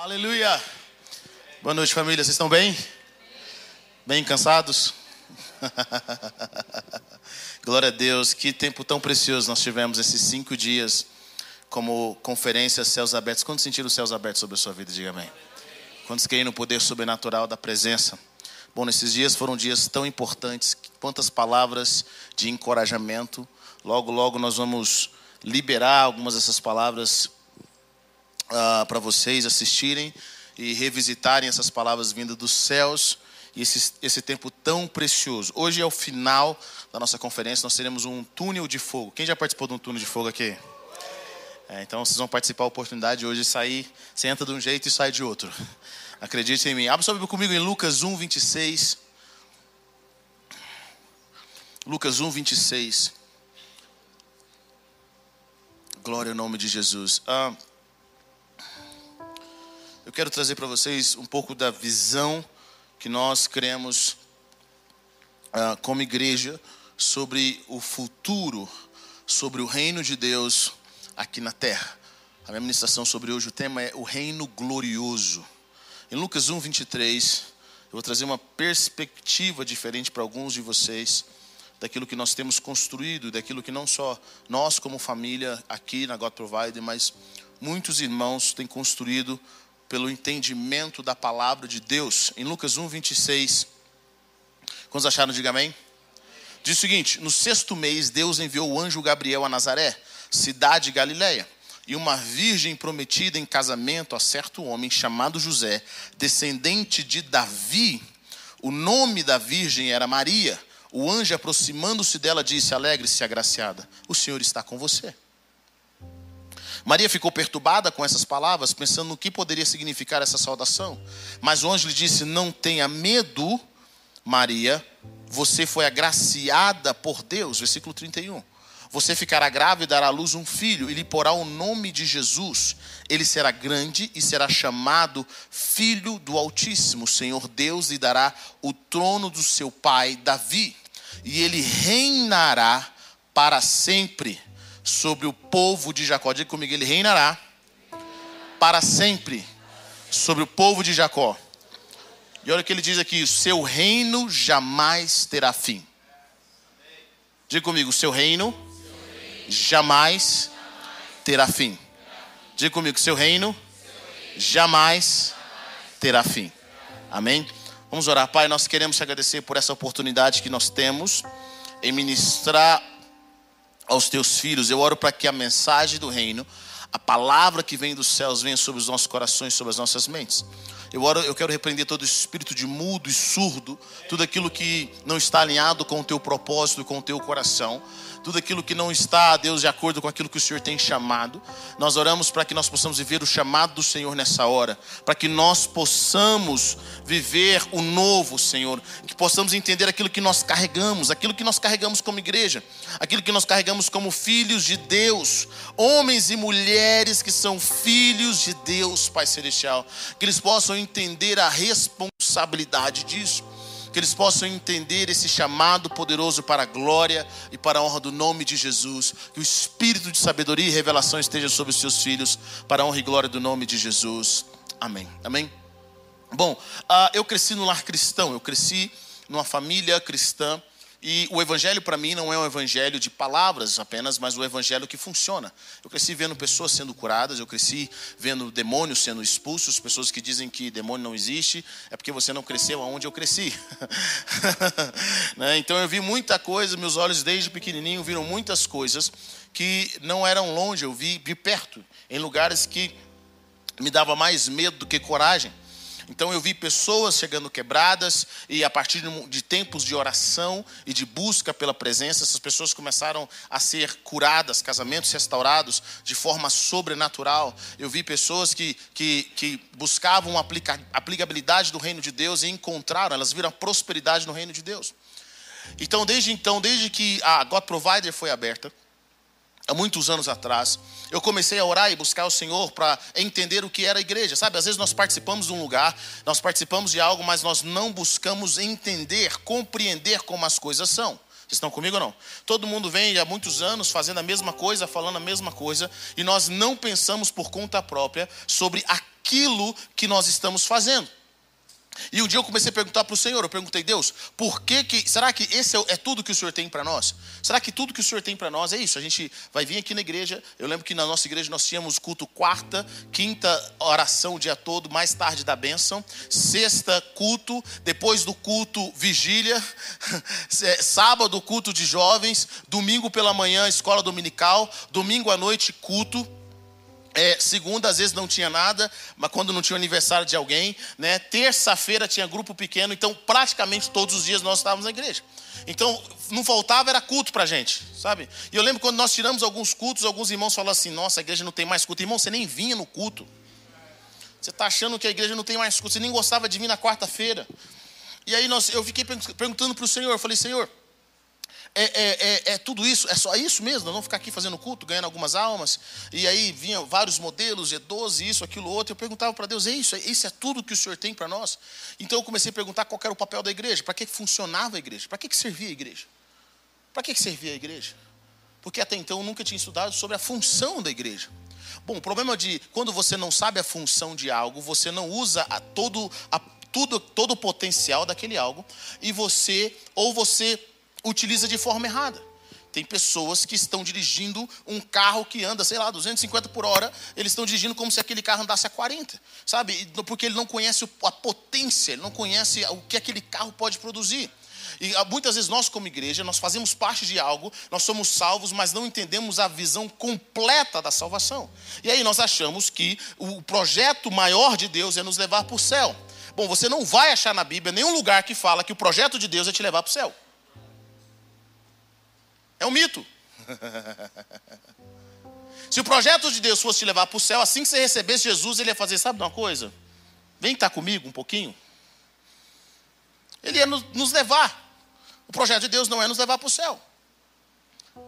[0.00, 0.62] Aleluia!
[1.60, 2.22] Boa noite, família.
[2.22, 2.72] Vocês estão bem?
[4.06, 4.94] Bem cansados?
[7.66, 8.32] Glória a Deus.
[8.32, 11.04] Que tempo tão precioso nós tivemos esses cinco dias
[11.68, 13.42] como conferência Céus Abertos.
[13.42, 14.92] Quantos sentiram céus abertos sobre a sua vida?
[14.92, 15.28] Diga amém.
[16.06, 18.16] Quantos creem no poder sobrenatural da presença?
[18.72, 20.76] Bom, nesses dias foram dias tão importantes.
[21.00, 22.04] Quantas palavras
[22.36, 23.48] de encorajamento.
[23.84, 25.10] Logo, logo nós vamos
[25.42, 27.28] liberar algumas dessas palavras
[28.50, 30.12] uh, para vocês assistirem
[30.56, 33.18] e revisitarem essas palavras vindas dos céus
[33.54, 35.52] e esse, esse tempo tão precioso.
[35.54, 36.58] Hoje é o final
[36.92, 39.12] da nossa conferência, nós teremos um túnel de fogo.
[39.12, 40.56] Quem já participou de um túnel de fogo aqui?
[41.68, 44.88] É, então vocês vão participar da oportunidade de hoje sair, você entra de um jeito
[44.88, 45.52] e sai de outro.
[46.20, 46.88] Acredite em mim.
[46.88, 48.98] Abra sua Bíblia comigo em Lucas 1, 26.
[51.86, 53.12] Lucas 1, 26.
[56.02, 57.22] Glória ao nome de Jesus.
[57.26, 57.52] Ah,
[60.08, 62.42] eu quero trazer para vocês um pouco da visão
[62.98, 64.16] que nós cremos
[65.48, 66.58] uh, como igreja
[66.96, 68.66] sobre o futuro,
[69.26, 70.72] sobre o reino de Deus
[71.14, 71.94] aqui na terra.
[72.46, 75.44] A minha ministração sobre hoje, o tema é o reino glorioso.
[76.10, 77.44] Em Lucas 1, 23,
[77.84, 81.26] eu vou trazer uma perspectiva diferente para alguns de vocês
[81.78, 86.32] daquilo que nós temos construído, daquilo que não só nós como família aqui na God
[86.32, 87.12] Provider, mas
[87.60, 89.38] muitos irmãos têm construído
[89.88, 92.32] pelo entendimento da palavra de Deus.
[92.36, 93.66] Em Lucas 1, 26.
[94.90, 95.32] Quantos acharam?
[95.32, 95.74] Diga amém.
[96.62, 99.96] Diz o seguinte: No sexto mês, Deus enviou o anjo Gabriel a Nazaré,
[100.30, 101.48] cidade de Galiléia,
[101.86, 105.82] e uma virgem prometida em casamento a certo homem chamado José,
[106.18, 108.02] descendente de Davi.
[108.60, 110.60] O nome da virgem era Maria.
[110.92, 115.14] O anjo, aproximando-se dela, disse: Alegre-se, agraciada, o Senhor está com você.
[116.84, 121.00] Maria ficou perturbada com essas palavras, pensando no que poderia significar essa saudação.
[121.40, 123.60] Mas o anjo lhe disse: Não tenha medo,
[124.24, 124.84] Maria,
[125.26, 127.58] você foi agraciada por Deus.
[127.58, 128.42] Versículo 31.
[128.90, 132.06] Você ficará grávida e dará à luz um filho, e lhe porá o nome de
[132.06, 132.74] Jesus.
[133.08, 137.04] Ele será grande e será chamado Filho do Altíssimo.
[137.04, 138.32] O Senhor Deus lhe dará
[138.62, 140.74] o trono do seu pai Davi,
[141.22, 142.88] e ele reinará
[143.34, 144.40] para sempre
[144.88, 146.32] sobre o povo de Jacó.
[146.32, 147.38] Diga comigo, ele reinará
[148.58, 149.44] para sempre
[150.10, 151.36] sobre o povo de Jacó.
[152.44, 155.86] E olha o que ele diz aqui: seu reino jamais terá fim.
[157.48, 158.54] Diga comigo, seu reino
[159.48, 160.50] jamais
[161.24, 161.78] terá fim.
[162.56, 163.54] Diga comigo, seu reino
[164.36, 165.34] jamais
[166.00, 166.50] terá fim.
[167.10, 167.46] Amém?
[167.90, 168.48] Vamos orar, Pai.
[168.48, 171.22] Nós queremos te agradecer por essa oportunidade que nós temos
[171.82, 172.82] em ministrar
[173.88, 174.70] aos teus filhos.
[174.70, 176.46] Eu oro para que a mensagem do reino,
[176.92, 180.44] a palavra que vem dos céus, venha sobre os nossos corações, sobre as nossas mentes.
[180.92, 183.78] Eu, oro, eu quero repreender todo espírito de mudo e surdo,
[184.08, 187.82] tudo aquilo que não está alinhado com o teu propósito, com o teu coração
[188.22, 191.40] tudo aquilo que não está, Deus, de acordo com aquilo que o Senhor tem chamado.
[191.78, 195.28] Nós oramos para que nós possamos viver o chamado do Senhor nessa hora, para que
[195.28, 201.44] nós possamos viver o novo, Senhor, que possamos entender aquilo que nós carregamos, aquilo que
[201.44, 202.62] nós carregamos como igreja,
[203.00, 208.54] aquilo que nós carregamos como filhos de Deus, homens e mulheres que são filhos de
[208.54, 209.86] Deus, Pai Celestial,
[210.18, 213.44] que eles possam entender a responsabilidade disso
[213.92, 218.12] que eles possam entender esse chamado poderoso para a glória e para a honra do
[218.12, 219.14] nome de Jesus.
[219.32, 222.98] Que o espírito de sabedoria e revelação esteja sobre os seus filhos, para a honra
[222.98, 224.44] e glória do nome de Jesus.
[224.80, 225.08] Amém.
[225.24, 225.50] Amém.
[226.32, 228.90] Bom, uh, eu cresci no lar cristão, eu cresci
[229.28, 230.62] numa família cristã.
[231.00, 234.84] E o evangelho para mim não é um evangelho de palavras apenas, mas o evangelho
[234.84, 235.52] que funciona.
[235.82, 237.88] Eu cresci vendo pessoas sendo curadas, eu cresci
[238.18, 242.42] vendo demônios sendo expulsos, pessoas que dizem que demônio não existe, é porque você não
[242.42, 243.54] cresceu aonde eu cresci.
[245.36, 245.56] né?
[245.58, 249.12] Então eu vi muita coisa, meus olhos desde pequenininho viram muitas coisas
[249.52, 252.92] que não eram longe, eu vi de perto, em lugares que
[253.80, 255.52] me dava mais medo do que coragem.
[256.08, 261.04] Então eu vi pessoas chegando quebradas e a partir de tempos de oração e de
[261.04, 267.54] busca pela presença, essas pessoas começaram a ser curadas, casamentos restaurados de forma sobrenatural.
[267.78, 270.44] Eu vi pessoas que, que, que buscavam a
[270.92, 274.94] aplicabilidade do reino de Deus e encontraram, elas viram a prosperidade no reino de Deus.
[275.78, 278.72] Então, desde então, desde que a God Provider foi aberta,
[279.68, 280.78] há muitos anos atrás,
[281.10, 284.34] eu comecei a orar e buscar o Senhor para entender o que era a igreja.
[284.34, 287.92] Sabe, às vezes nós participamos de um lugar, nós participamos de algo, mas nós não
[287.92, 291.20] buscamos entender, compreender como as coisas são.
[291.48, 292.14] Vocês estão comigo ou não?
[292.44, 296.24] Todo mundo vem há muitos anos fazendo a mesma coisa, falando a mesma coisa, e
[296.24, 301.08] nós não pensamos por conta própria sobre aquilo que nós estamos fazendo.
[302.12, 304.84] E um dia eu comecei a perguntar para o Senhor, eu perguntei, Deus, por que
[304.84, 307.14] que, será que esse é, é tudo que o Senhor tem para nós?
[307.42, 308.98] Será que tudo que o Senhor tem para nós é isso?
[308.98, 311.98] A gente vai vir aqui na igreja, eu lembro que na nossa igreja nós tínhamos
[311.98, 318.34] culto quarta, quinta oração o dia todo, mais tarde da bênção, sexta culto, depois do
[318.34, 319.62] culto vigília,
[320.62, 326.26] é, sábado culto de jovens, domingo pela manhã escola dominical, domingo à noite culto,
[327.18, 331.18] é, segunda, às vezes não tinha nada, mas quando não tinha aniversário de alguém, né?
[331.18, 335.20] Terça-feira tinha grupo pequeno, então praticamente todos os dias nós estávamos na igreja.
[335.66, 336.00] Então,
[336.30, 338.28] não faltava, era culto pra gente, sabe?
[338.52, 341.42] E eu lembro quando nós tiramos alguns cultos, alguns irmãos falaram assim: nossa, a igreja
[341.42, 342.02] não tem mais culto.
[342.02, 343.26] Irmão, você nem vinha no culto.
[344.40, 346.68] Você está achando que a igreja não tem mais culto, você nem gostava de vir
[346.68, 347.48] na quarta-feira.
[348.24, 350.70] E aí nós, eu fiquei perguntando para o Senhor, eu falei, Senhor,
[351.80, 354.58] é, é, é, é, tudo isso, é só isso mesmo, nós vamos ficar aqui fazendo
[354.58, 355.78] culto, ganhando algumas almas,
[356.12, 359.94] e aí vinham vários modelos, G12, isso, aquilo, outro, eu perguntava para Deus, é isso,
[359.94, 361.56] é, isso é tudo que o Senhor tem para nós?
[362.00, 364.78] Então eu comecei a perguntar qual era o papel da igreja, para que funcionava a
[364.80, 366.06] igreja, para que servia a igreja?
[366.92, 367.94] Para que servia a igreja?
[368.60, 371.28] Porque até então eu nunca tinha estudado sobre a função da igreja.
[371.86, 375.42] Bom, o problema de quando você não sabe a função de algo, você não usa
[375.48, 376.40] a todo, a,
[376.72, 378.64] tudo, todo o potencial daquele algo,
[379.00, 380.58] e você, ou você
[381.04, 382.22] utiliza de forma errada.
[382.70, 387.32] Tem pessoas que estão dirigindo um carro que anda, sei lá, 250 por hora, eles
[387.32, 389.90] estão dirigindo como se aquele carro andasse a 40, sabe?
[390.06, 394.30] Porque ele não conhece a potência, ele não conhece o que aquele carro pode produzir.
[394.80, 398.52] E ah, muitas vezes nós, como igreja, nós fazemos parte de algo, nós somos salvos,
[398.52, 401.50] mas não entendemos a visão completa da salvação.
[401.82, 405.58] E aí nós achamos que o projeto maior de Deus é nos levar para o
[405.58, 405.96] céu.
[406.36, 409.26] Bom, você não vai achar na Bíblia nenhum lugar que fala que o projeto de
[409.26, 410.14] Deus é te levar para o céu.
[412.58, 413.04] É um mito.
[415.70, 418.24] Se o projeto de Deus fosse te levar para o céu, assim que você recebesse
[418.24, 419.72] Jesus, ele ia fazer, sabe de uma coisa?
[420.40, 421.54] Vem estar comigo um pouquinho.
[423.42, 424.66] Ele ia nos levar.
[425.26, 426.80] O projeto de Deus não é nos levar para o céu.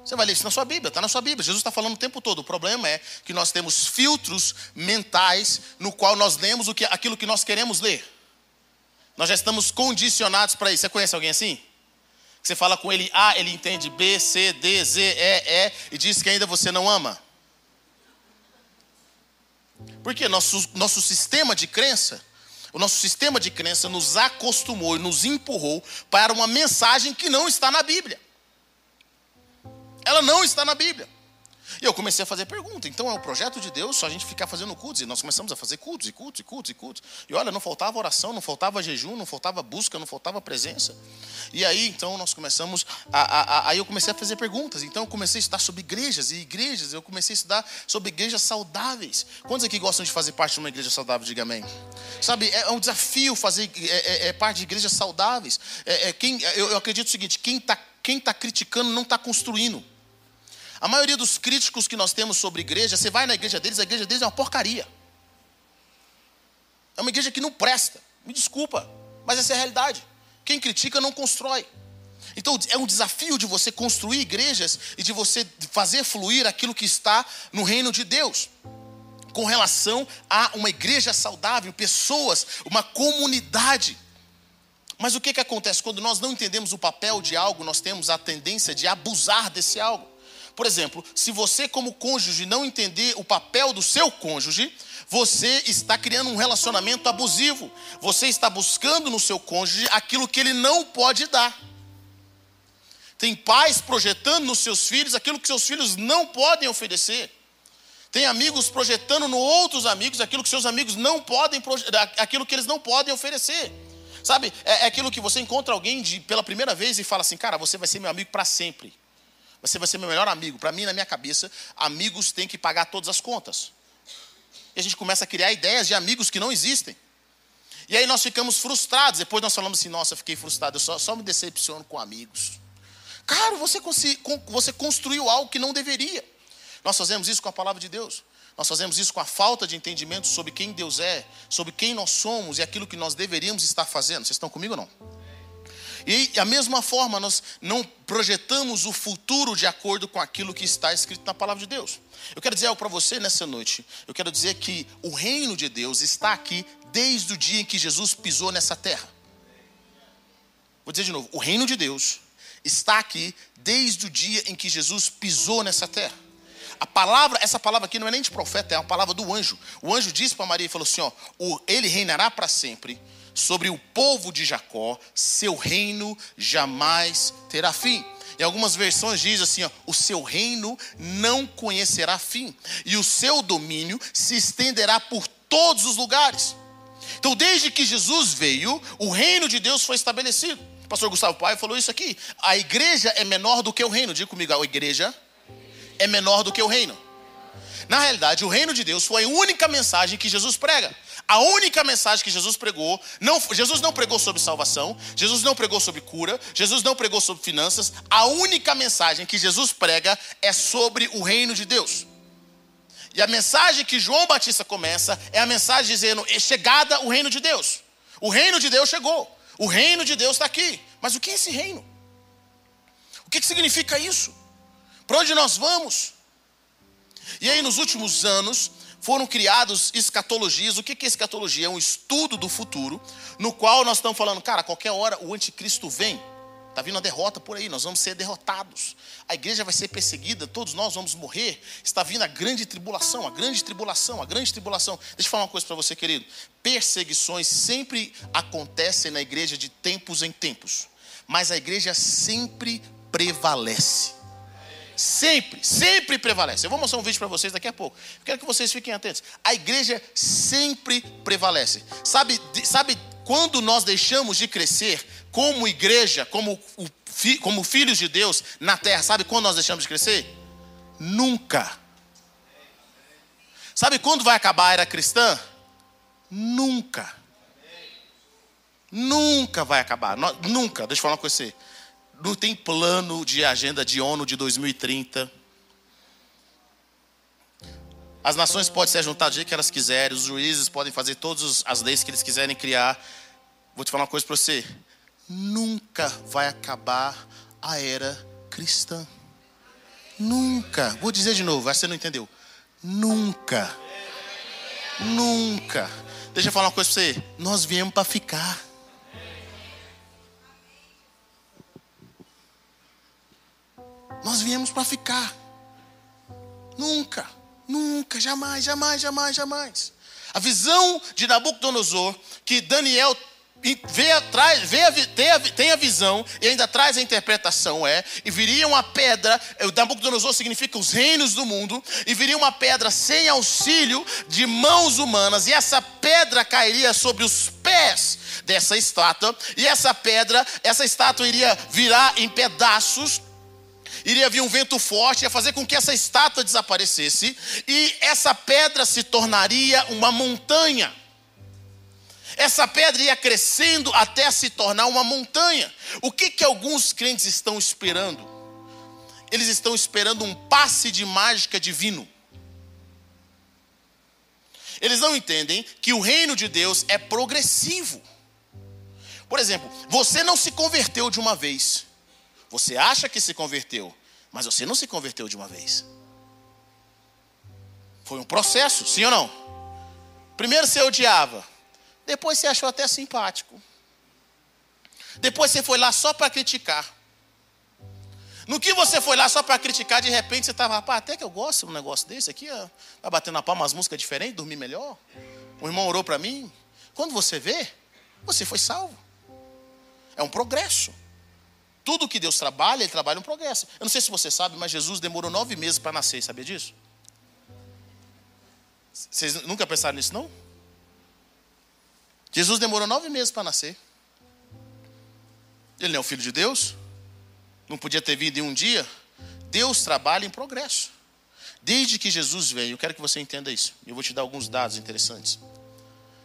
[0.04, 1.44] Você vai ler isso na sua Bíblia, está na sua Bíblia.
[1.44, 2.38] Jesus está falando o tempo todo.
[2.38, 7.16] O problema é que nós temos filtros mentais no qual nós lemos o que, aquilo
[7.16, 8.04] que nós queremos ler.
[9.16, 10.82] Nós já estamos condicionados para isso.
[10.82, 11.60] Você conhece alguém assim?
[12.42, 16.22] Você fala com ele A, ele entende B, C, D, Z, E, E e diz
[16.22, 17.20] que ainda você não ama.
[20.02, 22.22] Porque nosso, nosso sistema de crença,
[22.72, 27.48] o nosso sistema de crença nos acostumou e nos empurrou para uma mensagem que não
[27.48, 28.18] está na Bíblia.
[30.04, 31.08] Ela não está na Bíblia.
[31.80, 32.86] E eu comecei a fazer pergunta.
[32.86, 35.00] Então é o projeto de Deus só a gente ficar fazendo cultos.
[35.00, 37.02] E nós começamos a fazer cultos e cultos e cultos e cultos.
[37.28, 40.94] E olha, não faltava oração, não faltava jejum, não faltava busca, não faltava presença.
[41.52, 44.82] E aí então nós começamos a, a, a, aí eu comecei a fazer perguntas.
[44.82, 46.92] Então eu comecei a estudar sobre igrejas e igrejas.
[46.92, 49.24] Eu comecei a estudar sobre igrejas saudáveis.
[49.44, 51.26] Quantos aqui gostam de fazer parte de uma igreja saudável?
[51.26, 51.64] Diga amém.
[52.20, 55.58] Sabe, é, é um desafio fazer é, é, é parte de igrejas saudáveis.
[55.86, 59.18] É, é quem, eu, eu acredito o seguinte: quem está quem tá criticando não está
[59.18, 59.84] construindo.
[60.80, 63.82] A maioria dos críticos que nós temos sobre igreja, você vai na igreja deles, a
[63.82, 64.88] igreja deles é uma porcaria.
[66.96, 68.00] É uma igreja que não presta.
[68.24, 68.88] Me desculpa,
[69.26, 70.02] mas essa é a realidade.
[70.44, 71.66] Quem critica não constrói.
[72.36, 76.84] Então é um desafio de você construir igrejas e de você fazer fluir aquilo que
[76.84, 78.48] está no reino de Deus.
[79.32, 83.98] Com relação a uma igreja saudável, pessoas, uma comunidade.
[84.98, 85.82] Mas o que, que acontece?
[85.82, 89.78] Quando nós não entendemos o papel de algo, nós temos a tendência de abusar desse
[89.78, 90.08] algo.
[90.54, 94.72] Por exemplo, se você, como cônjuge, não entender o papel do seu cônjuge,
[95.08, 97.70] você está criando um relacionamento abusivo.
[98.00, 101.58] Você está buscando no seu cônjuge aquilo que ele não pode dar.
[103.18, 107.30] Tem pais projetando nos seus filhos aquilo que seus filhos não podem oferecer.
[108.10, 111.62] Tem amigos projetando no outros amigos aquilo que seus amigos não podem,
[112.16, 113.70] aquilo que eles não podem oferecer.
[114.22, 117.36] Sabe, é, é aquilo que você encontra alguém de, pela primeira vez e fala assim,
[117.36, 118.92] cara, você vai ser meu amigo para sempre.
[119.62, 120.58] Você vai ser meu melhor amigo.
[120.58, 123.72] Para mim, na minha cabeça, amigos têm que pagar todas as contas.
[124.74, 126.96] E a gente começa a criar ideias de amigos que não existem.
[127.88, 129.18] E aí nós ficamos frustrados.
[129.18, 132.60] Depois nós falamos assim: nossa, fiquei frustrado, eu só, só me decepciono com amigos.
[133.26, 133.80] Cara, você,
[134.46, 136.24] você construiu algo que não deveria.
[136.82, 138.24] Nós fazemos isso com a palavra de Deus.
[138.56, 142.10] Nós fazemos isso com a falta de entendimento sobre quem Deus é, sobre quem nós
[142.10, 144.24] somos e aquilo que nós deveríamos estar fazendo.
[144.24, 145.19] Vocês estão comigo ou não?
[146.06, 150.92] E da mesma forma, nós não projetamos o futuro de acordo com aquilo que está
[150.92, 152.00] escrito na palavra de Deus.
[152.34, 153.84] Eu quero dizer algo para você nessa noite.
[154.06, 157.78] Eu quero dizer que o reino de Deus está aqui desde o dia em que
[157.78, 159.08] Jesus pisou nessa terra.
[160.84, 162.20] Vou dizer de novo: o reino de Deus
[162.64, 166.14] está aqui desde o dia em que Jesus pisou nessa terra.
[166.78, 169.58] a palavra, essa palavra aqui não é nem de profeta, é uma palavra do anjo.
[169.82, 171.12] O anjo disse para Maria e falou assim: ó,
[171.66, 173.00] ele reinará para sempre
[173.40, 178.04] sobre o povo de Jacó, seu reino jamais terá fim.
[178.38, 182.54] Em algumas versões diz assim: ó, o seu reino não conhecerá fim,
[182.84, 186.56] e o seu domínio se estenderá por todos os lugares.
[187.18, 190.60] Então, desde que Jesus veio, o reino de Deus foi estabelecido.
[190.84, 192.16] O pastor Gustavo Pai falou isso aqui.
[192.40, 194.14] A igreja é menor do que o reino.
[194.14, 195.14] Diga comigo, a igreja
[195.98, 196.96] é menor do que o reino.
[197.88, 200.94] Na realidade, o reino de Deus foi a única mensagem que Jesus prega.
[201.30, 205.78] A única mensagem que Jesus pregou, não, Jesus não pregou sobre salvação, Jesus não pregou
[205.78, 207.92] sobre cura, Jesus não pregou sobre finanças.
[208.10, 212.04] A única mensagem que Jesus prega é sobre o reino de Deus.
[213.14, 217.30] E a mensagem que João Batista começa é a mensagem dizendo: é chegada o reino
[217.30, 217.78] de Deus.
[218.20, 219.38] O reino de Deus chegou.
[219.56, 220.80] O reino de Deus está aqui.
[221.00, 221.84] Mas o que é esse reino?
[223.24, 224.34] O que, que significa isso?
[225.06, 226.12] Para onde nós vamos?
[227.40, 230.78] E aí, nos últimos anos, foram criados escatologias.
[230.78, 231.66] O que é escatologia?
[231.66, 233.00] É um estudo do futuro,
[233.38, 236.20] no qual nós estamos falando, cara, a qualquer hora o anticristo vem.
[236.70, 238.94] Está vindo a derrota por aí, nós vamos ser derrotados.
[239.28, 241.60] A igreja vai ser perseguida, todos nós vamos morrer.
[241.82, 244.96] Está vindo a grande tribulação, a grande tribulação, a grande tribulação.
[245.16, 246.24] Deixa eu falar uma coisa para você, querido.
[246.62, 250.86] Perseguições sempre acontecem na igreja de tempos em tempos,
[251.26, 252.80] mas a igreja sempre
[253.10, 254.19] prevalece.
[255.00, 256.66] Sempre, sempre prevalece.
[256.66, 257.96] Eu vou mostrar um vídeo para vocês daqui a pouco.
[258.22, 259.22] quero que vocês fiquem atentos.
[259.42, 261.82] A igreja sempre prevalece.
[262.04, 265.02] Sabe, sabe quando nós deixamos de crescer
[265.32, 266.60] como igreja, como,
[267.40, 269.02] como filhos de Deus na terra?
[269.02, 270.26] Sabe quando nós deixamos de crescer?
[270.98, 271.78] Nunca.
[273.74, 275.40] Sabe quando vai acabar a era cristã?
[276.30, 277.10] Nunca.
[278.92, 280.18] Nunca vai acabar.
[280.46, 280.86] Nunca.
[280.86, 281.54] Deixa eu falar coisa você
[282.22, 285.30] não tem plano de agenda de ONU de 2030.
[288.22, 291.62] As nações podem se juntar do jeito que elas quiserem, os juízes podem fazer todas
[291.66, 293.02] as leis que eles quiserem criar.
[293.74, 294.64] Vou te falar uma coisa para você:
[295.28, 297.16] nunca vai acabar
[297.62, 298.14] a era
[298.50, 299.06] cristã.
[300.18, 300.90] Nunca.
[301.00, 302.28] Vou dizer de novo, você não entendeu.
[302.82, 303.74] Nunca.
[305.00, 305.90] Nunca.
[306.34, 307.22] Deixa eu falar uma coisa para você.
[307.38, 308.69] Nós viemos para ficar.
[314.24, 315.34] Nós viemos para ficar.
[316.76, 317.28] Nunca,
[317.66, 319.92] nunca, jamais, jamais, jamais, jamais.
[320.32, 323.16] A visão de Nabucodonosor, que Daniel
[323.92, 328.02] vê atrás, vê a, tem, a, tem a visão e ainda traz a interpretação é,
[328.24, 332.90] e viria uma pedra, o Nabucodonosor significa os reinos do mundo, e viria uma pedra
[332.90, 339.66] sem auxílio de mãos humanas, e essa pedra cairia sobre os pés dessa estátua, e
[339.66, 343.20] essa pedra, essa estátua iria virar em pedaços,
[344.04, 348.84] iria vir um vento forte, ia fazer com que essa estátua desaparecesse, e essa pedra
[348.84, 350.94] se tornaria uma montanha.
[352.36, 355.72] Essa pedra ia crescendo até se tornar uma montanha.
[356.00, 358.28] O que, que alguns crentes estão esperando?
[359.30, 362.08] Eles estão esperando um passe de mágica divino.
[364.80, 368.00] Eles não entendem que o reino de Deus é progressivo.
[369.28, 371.86] Por exemplo, você não se converteu de uma vez.
[372.50, 373.94] Você acha que se converteu,
[374.32, 375.84] mas você não se converteu de uma vez.
[378.04, 379.30] Foi um processo, sim ou não?
[380.36, 381.46] Primeiro você odiava,
[382.04, 383.60] depois você achou até simpático.
[385.18, 386.92] Depois você foi lá só para criticar.
[388.48, 391.22] No que você foi lá só para criticar, de repente você estava, rapaz, até que
[391.22, 392.68] eu gosto de um negócio desse aqui, ó,
[393.00, 394.96] vai batendo na palma umas músicas diferentes, dormir melhor.
[395.60, 396.50] O irmão orou para mim.
[396.94, 397.70] Quando você vê,
[398.24, 398.96] você foi salvo.
[400.16, 400.92] É um progresso.
[401.84, 403.66] Tudo que Deus trabalha, Ele trabalha um progresso.
[403.78, 406.74] Eu não sei se você sabe, mas Jesus demorou nove meses para nascer, sabia disso?
[408.92, 410.30] Vocês nunca pensaram nisso, não?
[412.32, 413.76] Jesus demorou nove meses para nascer.
[415.78, 416.74] Ele não é o filho de Deus?
[417.68, 418.86] Não podia ter vindo em um dia?
[419.50, 420.90] Deus trabalha em progresso.
[421.62, 423.74] Desde que Jesus veio, eu quero que você entenda isso.
[423.86, 425.38] Eu vou te dar alguns dados interessantes.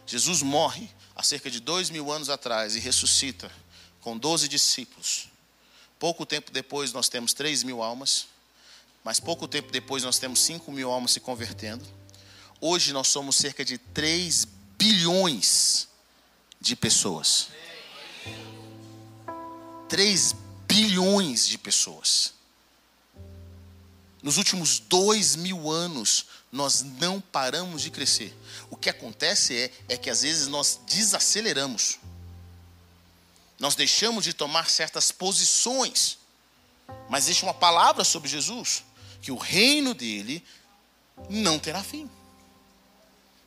[0.06, 3.50] Jesus morre há cerca de dois mil anos atrás e ressuscita
[4.00, 5.28] com doze discípulos.
[5.98, 8.26] Pouco tempo depois nós temos 3 mil almas,
[9.02, 11.84] mas pouco tempo depois nós temos 5 mil almas se convertendo.
[12.60, 14.46] Hoje nós somos cerca de 3
[14.78, 15.88] bilhões
[16.60, 17.48] de pessoas.
[19.88, 20.34] 3
[20.66, 22.34] bilhões de pessoas.
[24.22, 28.36] Nos últimos dois mil anos, nós não paramos de crescer.
[28.68, 31.98] O que acontece é, é que às vezes nós desaceleramos.
[33.58, 36.18] Nós deixamos de tomar certas posições.
[37.08, 38.84] Mas existe uma palavra sobre Jesus
[39.20, 40.44] que o reino dele
[41.28, 42.08] não terá fim.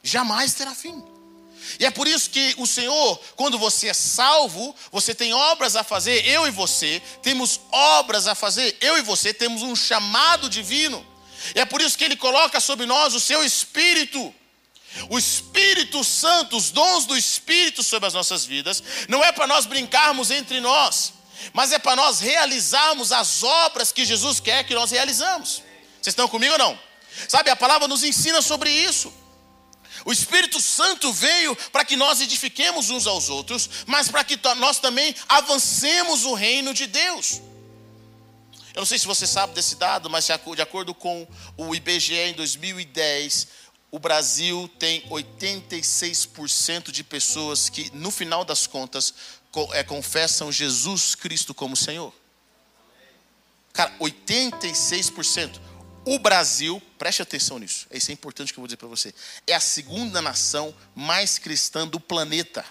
[0.04, 1.04] Jamais terá fim.
[1.80, 5.84] E é por isso que o Senhor, quando você é salvo, você tem obras a
[5.84, 11.06] fazer, eu e você temos obras a fazer, eu e você temos um chamado divino.
[11.56, 14.34] E é por isso que Ele coloca sobre nós o seu Espírito.
[15.10, 19.66] O Espírito Santo, os dons do Espírito sobre as nossas vidas, não é para nós
[19.66, 21.14] brincarmos entre nós,
[21.54, 25.64] mas é para nós realizarmos as obras que Jesus quer que nós realizamos.
[26.02, 26.80] Vocês estão comigo ou não?
[27.28, 29.14] Sabe, a palavra nos ensina sobre isso.
[30.06, 34.80] O Espírito Santo veio para que nós edifiquemos uns aos outros, mas para que nós
[34.80, 37.42] também avancemos o reino de Deus.
[38.74, 41.28] Eu não sei se você sabe desse dado, mas de acordo com
[41.58, 43.48] o IBGE em 2010,
[43.92, 49.14] o Brasil tem 86% de pessoas que, no final das contas,
[49.74, 52.14] é, confessam Jesus Cristo como Senhor.
[53.74, 55.60] Cara, 86%.
[56.06, 59.14] O Brasil, preste atenção nisso, isso é importante que eu vou dizer para você,
[59.46, 62.66] é a segunda nação mais cristã do planeta.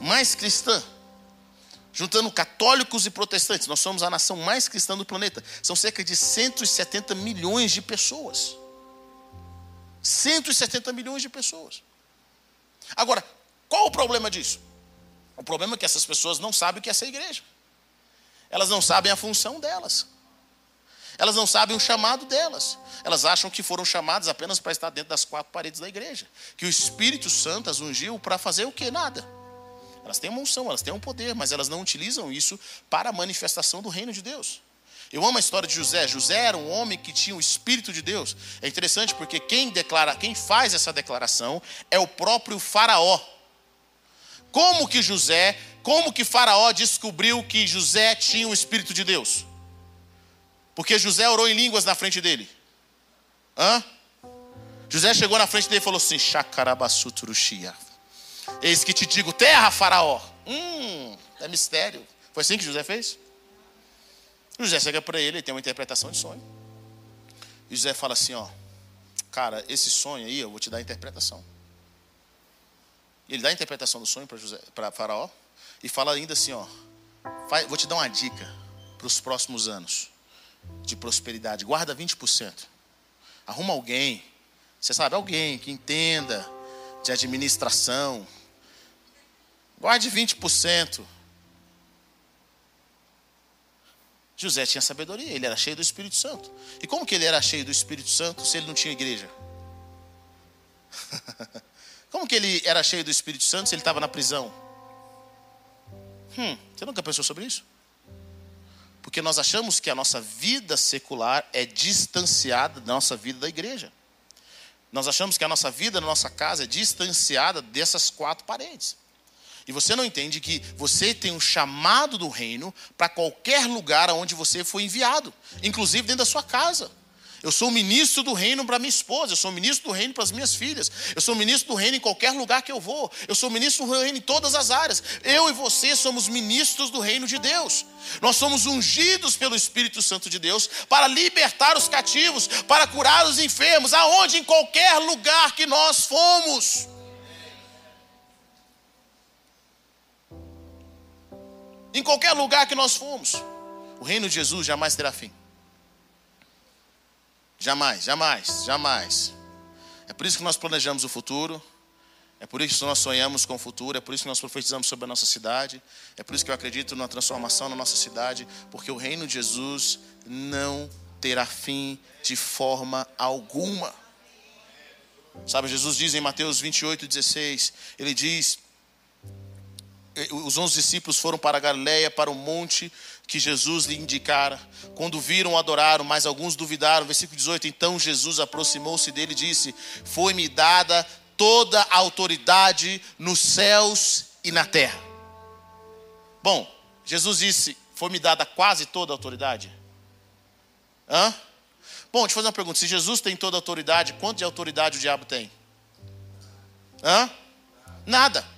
[0.00, 0.82] Mais cristã.
[1.92, 5.42] Juntando católicos e protestantes, nós somos a nação mais cristã do planeta.
[5.62, 8.54] São cerca de 170 milhões de pessoas.
[10.06, 11.82] 170 milhões de pessoas.
[12.94, 13.24] Agora,
[13.68, 14.60] qual o problema disso?
[15.36, 17.42] O problema é que essas pessoas não sabem o que é essa igreja.
[18.48, 20.06] Elas não sabem a função delas.
[21.18, 22.78] Elas não sabem o chamado delas.
[23.02, 26.28] Elas acham que foram chamadas apenas para estar dentro das quatro paredes da igreja.
[26.56, 28.90] Que o Espírito Santo as ungiu para fazer o que?
[28.90, 29.26] Nada.
[30.04, 33.12] Elas têm uma unção, elas têm um poder, mas elas não utilizam isso para a
[33.12, 34.62] manifestação do reino de Deus.
[35.12, 36.06] Eu amo a história de José.
[36.08, 38.36] José era um homem que tinha o Espírito de Deus.
[38.60, 43.20] É interessante porque quem declara, quem faz essa declaração é o próprio Faraó.
[44.50, 49.44] Como que José, como que Faraó descobriu que José tinha o Espírito de Deus?
[50.74, 52.48] Porque José orou em línguas na frente dele.
[53.56, 53.82] Hã?
[54.88, 57.74] José chegou na frente dele e falou assim: Chacarabassuturuxia.
[58.62, 60.20] Eis que te digo, terra, Faraó.
[60.46, 62.06] Hum, é mistério.
[62.32, 63.18] Foi assim que José fez?
[64.64, 66.42] José chega para ele, ele tem uma interpretação de sonho.
[67.70, 68.48] E José fala assim: Ó,
[69.30, 71.44] cara, esse sonho aí eu vou te dar a interpretação.
[73.28, 74.28] Ele dá a interpretação do sonho
[74.74, 75.28] para Faraó
[75.82, 76.66] e fala ainda assim: Ó,
[77.68, 78.54] vou te dar uma dica
[78.96, 80.10] para os próximos anos
[80.82, 82.66] de prosperidade, guarda 20%.
[83.46, 84.24] Arruma alguém,
[84.80, 86.48] você sabe, alguém que entenda
[87.04, 88.26] de administração.
[89.78, 91.04] Guarde 20%.
[94.36, 96.52] José tinha sabedoria, ele era cheio do Espírito Santo.
[96.82, 99.30] E como que ele era cheio do Espírito Santo se ele não tinha igreja?
[102.10, 104.52] como que ele era cheio do Espírito Santo se ele estava na prisão?
[106.36, 107.64] Hum, você nunca pensou sobre isso?
[109.00, 113.90] Porque nós achamos que a nossa vida secular é distanciada da nossa vida da igreja.
[114.92, 118.96] Nós achamos que a nossa vida na nossa casa é distanciada dessas quatro paredes.
[119.66, 124.34] E você não entende que você tem um chamado do reino para qualquer lugar aonde
[124.34, 126.90] você foi enviado, inclusive dentro da sua casa.
[127.42, 130.32] Eu sou ministro do reino para minha esposa, eu sou ministro do reino para as
[130.32, 133.50] minhas filhas, eu sou ministro do reino em qualquer lugar que eu vou, eu sou
[133.50, 135.02] ministro do reino em todas as áreas.
[135.22, 137.84] Eu e você somos ministros do reino de Deus.
[138.22, 143.38] Nós somos ungidos pelo Espírito Santo de Deus para libertar os cativos, para curar os
[143.38, 146.88] enfermos, aonde em qualquer lugar que nós fomos.
[151.96, 153.32] Em qualquer lugar que nós fomos,
[153.98, 155.32] o reino de Jesus jamais terá fim.
[157.58, 159.32] Jamais, jamais, jamais.
[160.06, 161.62] É por isso que nós planejamos o futuro.
[162.38, 164.86] É por isso que nós sonhamos com o futuro, é por isso que nós profetizamos
[164.86, 165.82] sobre a nossa cidade,
[166.18, 169.32] é por isso que eu acredito na transformação na nossa cidade, porque o reino de
[169.32, 173.94] Jesus não terá fim de forma alguma.
[175.46, 178.58] Sabe, Jesus diz em Mateus 28, 16, ele diz:
[180.32, 182.90] os onze discípulos foram para a Galileia, para o monte
[183.26, 184.58] que Jesus lhe indicara.
[184.94, 187.04] Quando viram, adoraram, mas alguns duvidaram.
[187.04, 189.74] Versículo 18: Então Jesus aproximou-se dele e disse:
[190.04, 194.98] Foi-me dada toda a autoridade nos céus e na terra.
[196.42, 196.66] Bom,
[197.04, 199.70] Jesus disse: Foi-me dada quase toda a autoridade.
[201.08, 201.34] Hã?
[202.12, 204.96] Bom, deixa eu fazer uma pergunta: se Jesus tem toda a autoridade, quanto de autoridade
[204.96, 205.50] o diabo tem?
[207.02, 207.28] Hã?
[208.06, 208.55] Nada.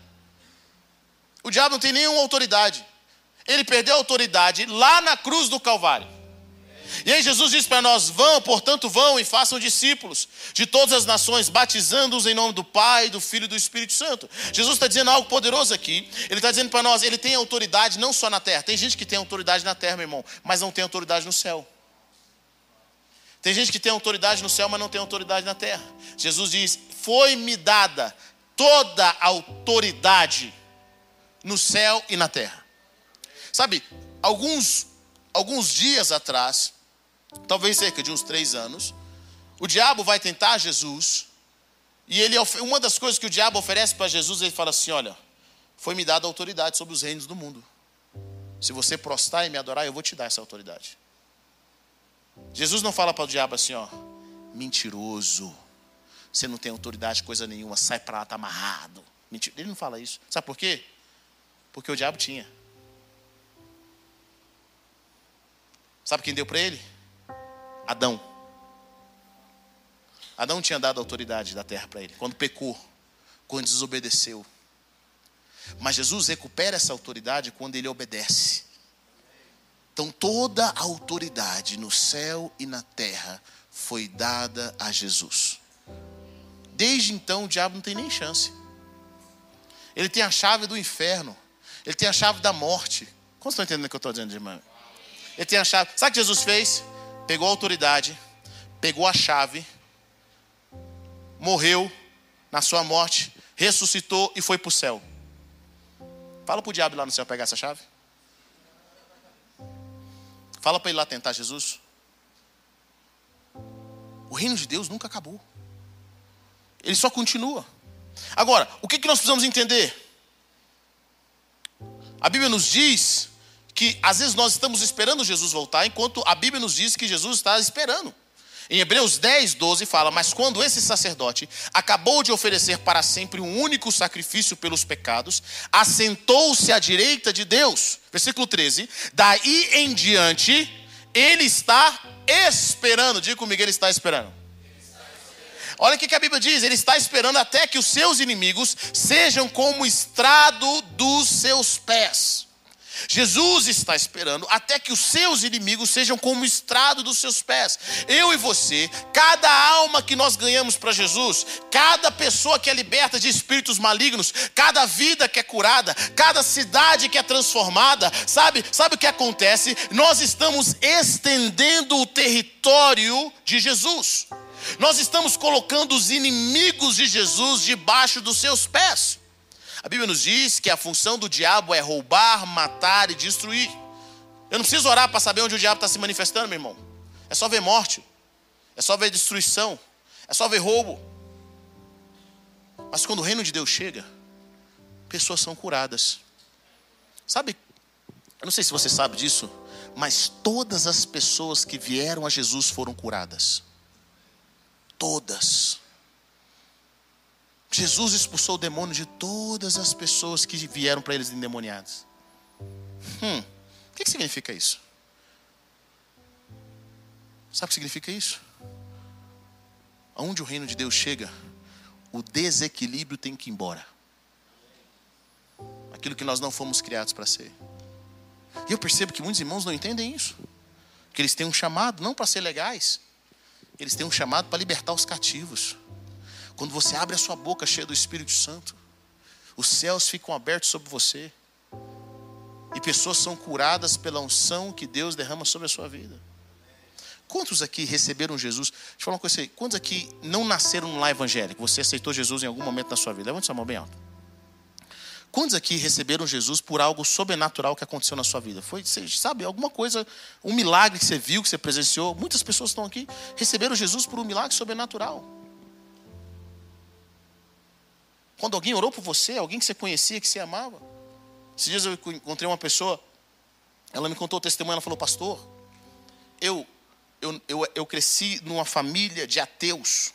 [1.49, 2.85] O diabo não tem nenhuma autoridade
[3.49, 6.07] ele perdeu a autoridade lá na cruz do Calvário.
[7.05, 11.07] E aí Jesus diz para nós: vão, portanto, vão e façam discípulos de todas as
[11.07, 14.29] nações, batizando-os em nome do Pai, do Filho e do Espírito Santo.
[14.53, 16.09] Jesus está dizendo algo poderoso aqui.
[16.27, 18.63] Ele está dizendo para nós: ele tem autoridade não só na terra.
[18.63, 21.67] Tem gente que tem autoridade na terra, meu irmão, mas não tem autoridade no céu.
[23.41, 25.83] Tem gente que tem autoridade no céu, mas não tem autoridade na terra.
[26.19, 28.15] Jesus diz: Foi-me dada
[28.57, 30.53] toda a autoridade
[31.43, 32.65] no céu e na terra.
[33.53, 33.83] Sabe,
[34.23, 34.87] alguns,
[35.33, 36.73] alguns dias atrás,
[37.47, 38.95] talvez cerca de uns três anos,
[39.59, 41.27] o diabo vai tentar Jesus,
[42.07, 45.17] e ele uma das coisas que o diabo oferece para Jesus, ele fala assim: Olha,
[45.77, 47.65] foi me dada autoridade sobre os reinos do mundo.
[48.61, 50.99] Se você prostrar e me adorar, eu vou te dar essa autoridade.
[52.53, 53.89] Jesus não fala para o diabo assim, ó,
[54.55, 55.55] mentiroso.
[56.33, 59.03] Você não tem autoridade, coisa nenhuma, sai para lá, está amarrado.
[59.57, 60.21] Ele não fala isso.
[60.29, 60.85] Sabe por quê?
[61.73, 62.47] Porque o diabo tinha.
[66.05, 66.81] Sabe quem deu para ele?
[67.87, 68.21] Adão.
[70.37, 72.79] Adão tinha dado autoridade da terra para ele, quando pecou,
[73.47, 74.47] quando desobedeceu.
[75.81, 78.65] Mas Jesus recupera essa autoridade quando ele obedece.
[79.93, 85.61] Então toda a autoridade no céu e na terra foi dada a Jesus.
[86.73, 88.53] Desde então o diabo não tem nem chance.
[89.97, 91.37] Ele tem a chave do inferno.
[91.89, 93.09] Ele tem a chave da morte.
[93.41, 94.61] Como estão entendendo o que eu estou dizendo, irmão?
[95.39, 95.91] Ele tem a chave.
[95.97, 96.85] Sabe o que Jesus fez?
[97.27, 98.17] Pegou a autoridade,
[98.79, 99.67] pegou a chave,
[101.41, 101.91] morreu
[102.53, 105.03] na sua morte, ressuscitou e foi para o céu.
[106.45, 107.81] Fala para o diabo lá no céu pegar essa chave.
[110.61, 111.81] Fala para ele lá tentar Jesus.
[114.29, 115.41] O reino de Deus nunca acabou.
[116.83, 117.65] Ele só continua.
[118.37, 120.08] Agora, o que, que nós precisamos entender?
[122.21, 123.29] A Bíblia nos diz
[123.75, 127.37] que às vezes nós estamos esperando Jesus voltar, enquanto a Bíblia nos diz que Jesus
[127.37, 128.13] está esperando.
[128.71, 133.61] Em Hebreus 10, 12 fala: Mas quando esse sacerdote acabou de oferecer para sempre um
[133.61, 137.99] único sacrifício pelos pecados, assentou-se à direita de Deus.
[138.13, 140.71] Versículo 13: Daí em diante,
[141.15, 143.21] ele está esperando.
[143.21, 144.38] Diga comigo, ele está esperando.
[145.79, 149.49] Olha o que a Bíblia diz: Ele está esperando até que os seus inimigos sejam
[149.49, 152.49] como estrado dos seus pés.
[153.07, 157.79] Jesus está esperando até que os seus inimigos sejam como estrado dos seus pés.
[158.09, 163.21] Eu e você, cada alma que nós ganhamos para Jesus, cada pessoa que é liberta
[163.21, 168.65] de espíritos malignos, cada vida que é curada, cada cidade que é transformada, sabe?
[168.73, 169.77] Sabe o que acontece?
[169.91, 174.27] Nós estamos estendendo o território de Jesus.
[174.79, 179.19] Nós estamos colocando os inimigos de Jesus debaixo dos seus pés.
[179.83, 183.71] A Bíblia nos diz que a função do diabo é roubar, matar e destruir.
[184.51, 186.77] Eu não preciso orar para saber onde o diabo está se manifestando, meu irmão.
[187.31, 188.03] É só ver morte,
[188.75, 189.79] é só ver destruição,
[190.27, 190.99] é só ver roubo.
[192.91, 194.05] Mas quando o reino de Deus chega,
[195.09, 196.21] pessoas são curadas.
[197.27, 197.57] Sabe,
[198.41, 199.51] eu não sei se você sabe disso,
[199.95, 203.63] mas todas as pessoas que vieram a Jesus foram curadas.
[204.99, 205.81] Todas.
[207.71, 212.07] Jesus expulsou o demônio de todas as pessoas que vieram para eles endemoniadas.
[213.23, 214.81] Hum, o que, significa isso?
[217.53, 218.41] Sabe o que significa isso?
[220.15, 221.33] Aonde o reino de Deus chega,
[222.11, 223.87] o desequilíbrio tem que ir embora.
[225.93, 227.53] Aquilo que nós não fomos criados para ser.
[228.69, 230.37] E eu percebo que muitos irmãos não entendem isso.
[231.13, 233.01] Que eles têm um chamado não para ser legais,
[233.79, 235.77] eles têm um chamado para libertar os cativos.
[236.57, 238.75] Quando você abre a sua boca cheia do Espírito Santo,
[239.57, 241.33] os céus ficam abertos sobre você.
[242.75, 246.21] E pessoas são curadas pela unção que Deus derrama sobre a sua vida.
[247.29, 248.71] Quantos aqui receberam Jesus?
[248.71, 249.49] Deixa eu falar uma coisa aí.
[249.49, 251.61] Quantos aqui não nasceram no lar evangélico?
[251.61, 253.31] Você aceitou Jesus em algum momento da sua vida?
[253.31, 254.08] Levante sua mão bem alta.
[255.31, 258.63] Quantos aqui receberam Jesus por algo sobrenatural que aconteceu na sua vida?
[258.63, 260.07] Foi, você sabe, alguma coisa,
[260.43, 262.15] um milagre que você viu, que você presenciou.
[262.15, 265.25] Muitas pessoas estão aqui, receberam Jesus por um milagre sobrenatural.
[268.39, 270.81] Quando alguém orou por você, alguém que você conhecia, que você amava.
[271.57, 272.99] Esses dias eu encontrei uma pessoa,
[273.93, 275.45] ela me contou o testemunho, ela falou, pastor,
[276.41, 276.65] eu,
[277.21, 280.15] eu, eu, eu cresci numa família de ateus.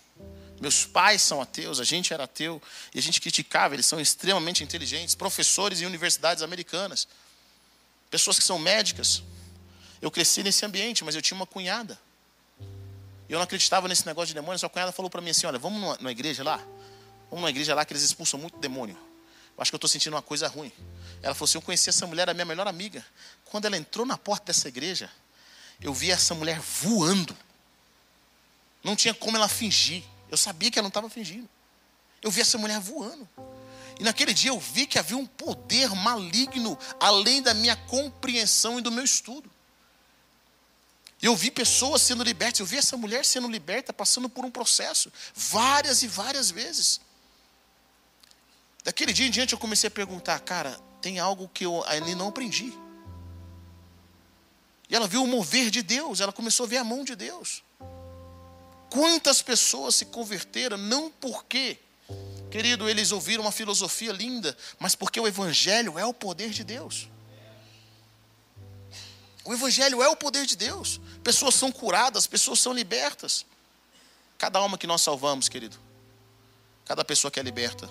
[0.63, 2.61] Meus pais são ateus, a gente era ateu,
[2.95, 7.05] e a gente criticava, eles são extremamente inteligentes, professores em universidades americanas,
[8.09, 9.21] pessoas que são médicas.
[10.01, 11.99] Eu cresci nesse ambiente, mas eu tinha uma cunhada.
[13.27, 15.81] Eu não acreditava nesse negócio de demônio, sua cunhada falou para mim assim: olha, vamos
[15.81, 16.55] numa, numa igreja lá?
[17.29, 18.95] Vamos numa igreja lá que eles expulsam muito demônio.
[19.57, 20.71] Eu acho que eu estou sentindo uma coisa ruim.
[21.21, 23.05] Ela falou assim: Eu conheci essa mulher, a minha melhor amiga.
[23.43, 25.11] Quando ela entrou na porta dessa igreja,
[25.81, 27.35] eu vi essa mulher voando.
[28.81, 30.05] Não tinha como ela fingir.
[30.33, 31.47] Eu sabia que ela não estava fingindo.
[32.19, 33.29] Eu vi essa mulher voando.
[33.99, 38.81] E naquele dia eu vi que havia um poder maligno além da minha compreensão e
[38.81, 39.47] do meu estudo.
[41.21, 45.13] Eu vi pessoas sendo libertas, eu vi essa mulher sendo liberta, passando por um processo,
[45.35, 46.99] várias e várias vezes.
[48.83, 52.29] Daquele dia em diante eu comecei a perguntar, cara, tem algo que eu ali não
[52.29, 52.73] aprendi.
[54.89, 57.62] E ela viu o mover de Deus, ela começou a ver a mão de Deus.
[58.93, 61.79] Quantas pessoas se converteram, não porque,
[62.51, 67.09] querido, eles ouviram uma filosofia linda, mas porque o Evangelho é o poder de Deus.
[69.43, 71.01] O Evangelho é o poder de Deus.
[71.23, 73.47] Pessoas são curadas, pessoas são libertas.
[74.37, 75.75] Cada alma que nós salvamos, querido,
[76.85, 77.89] cada pessoa que é liberta,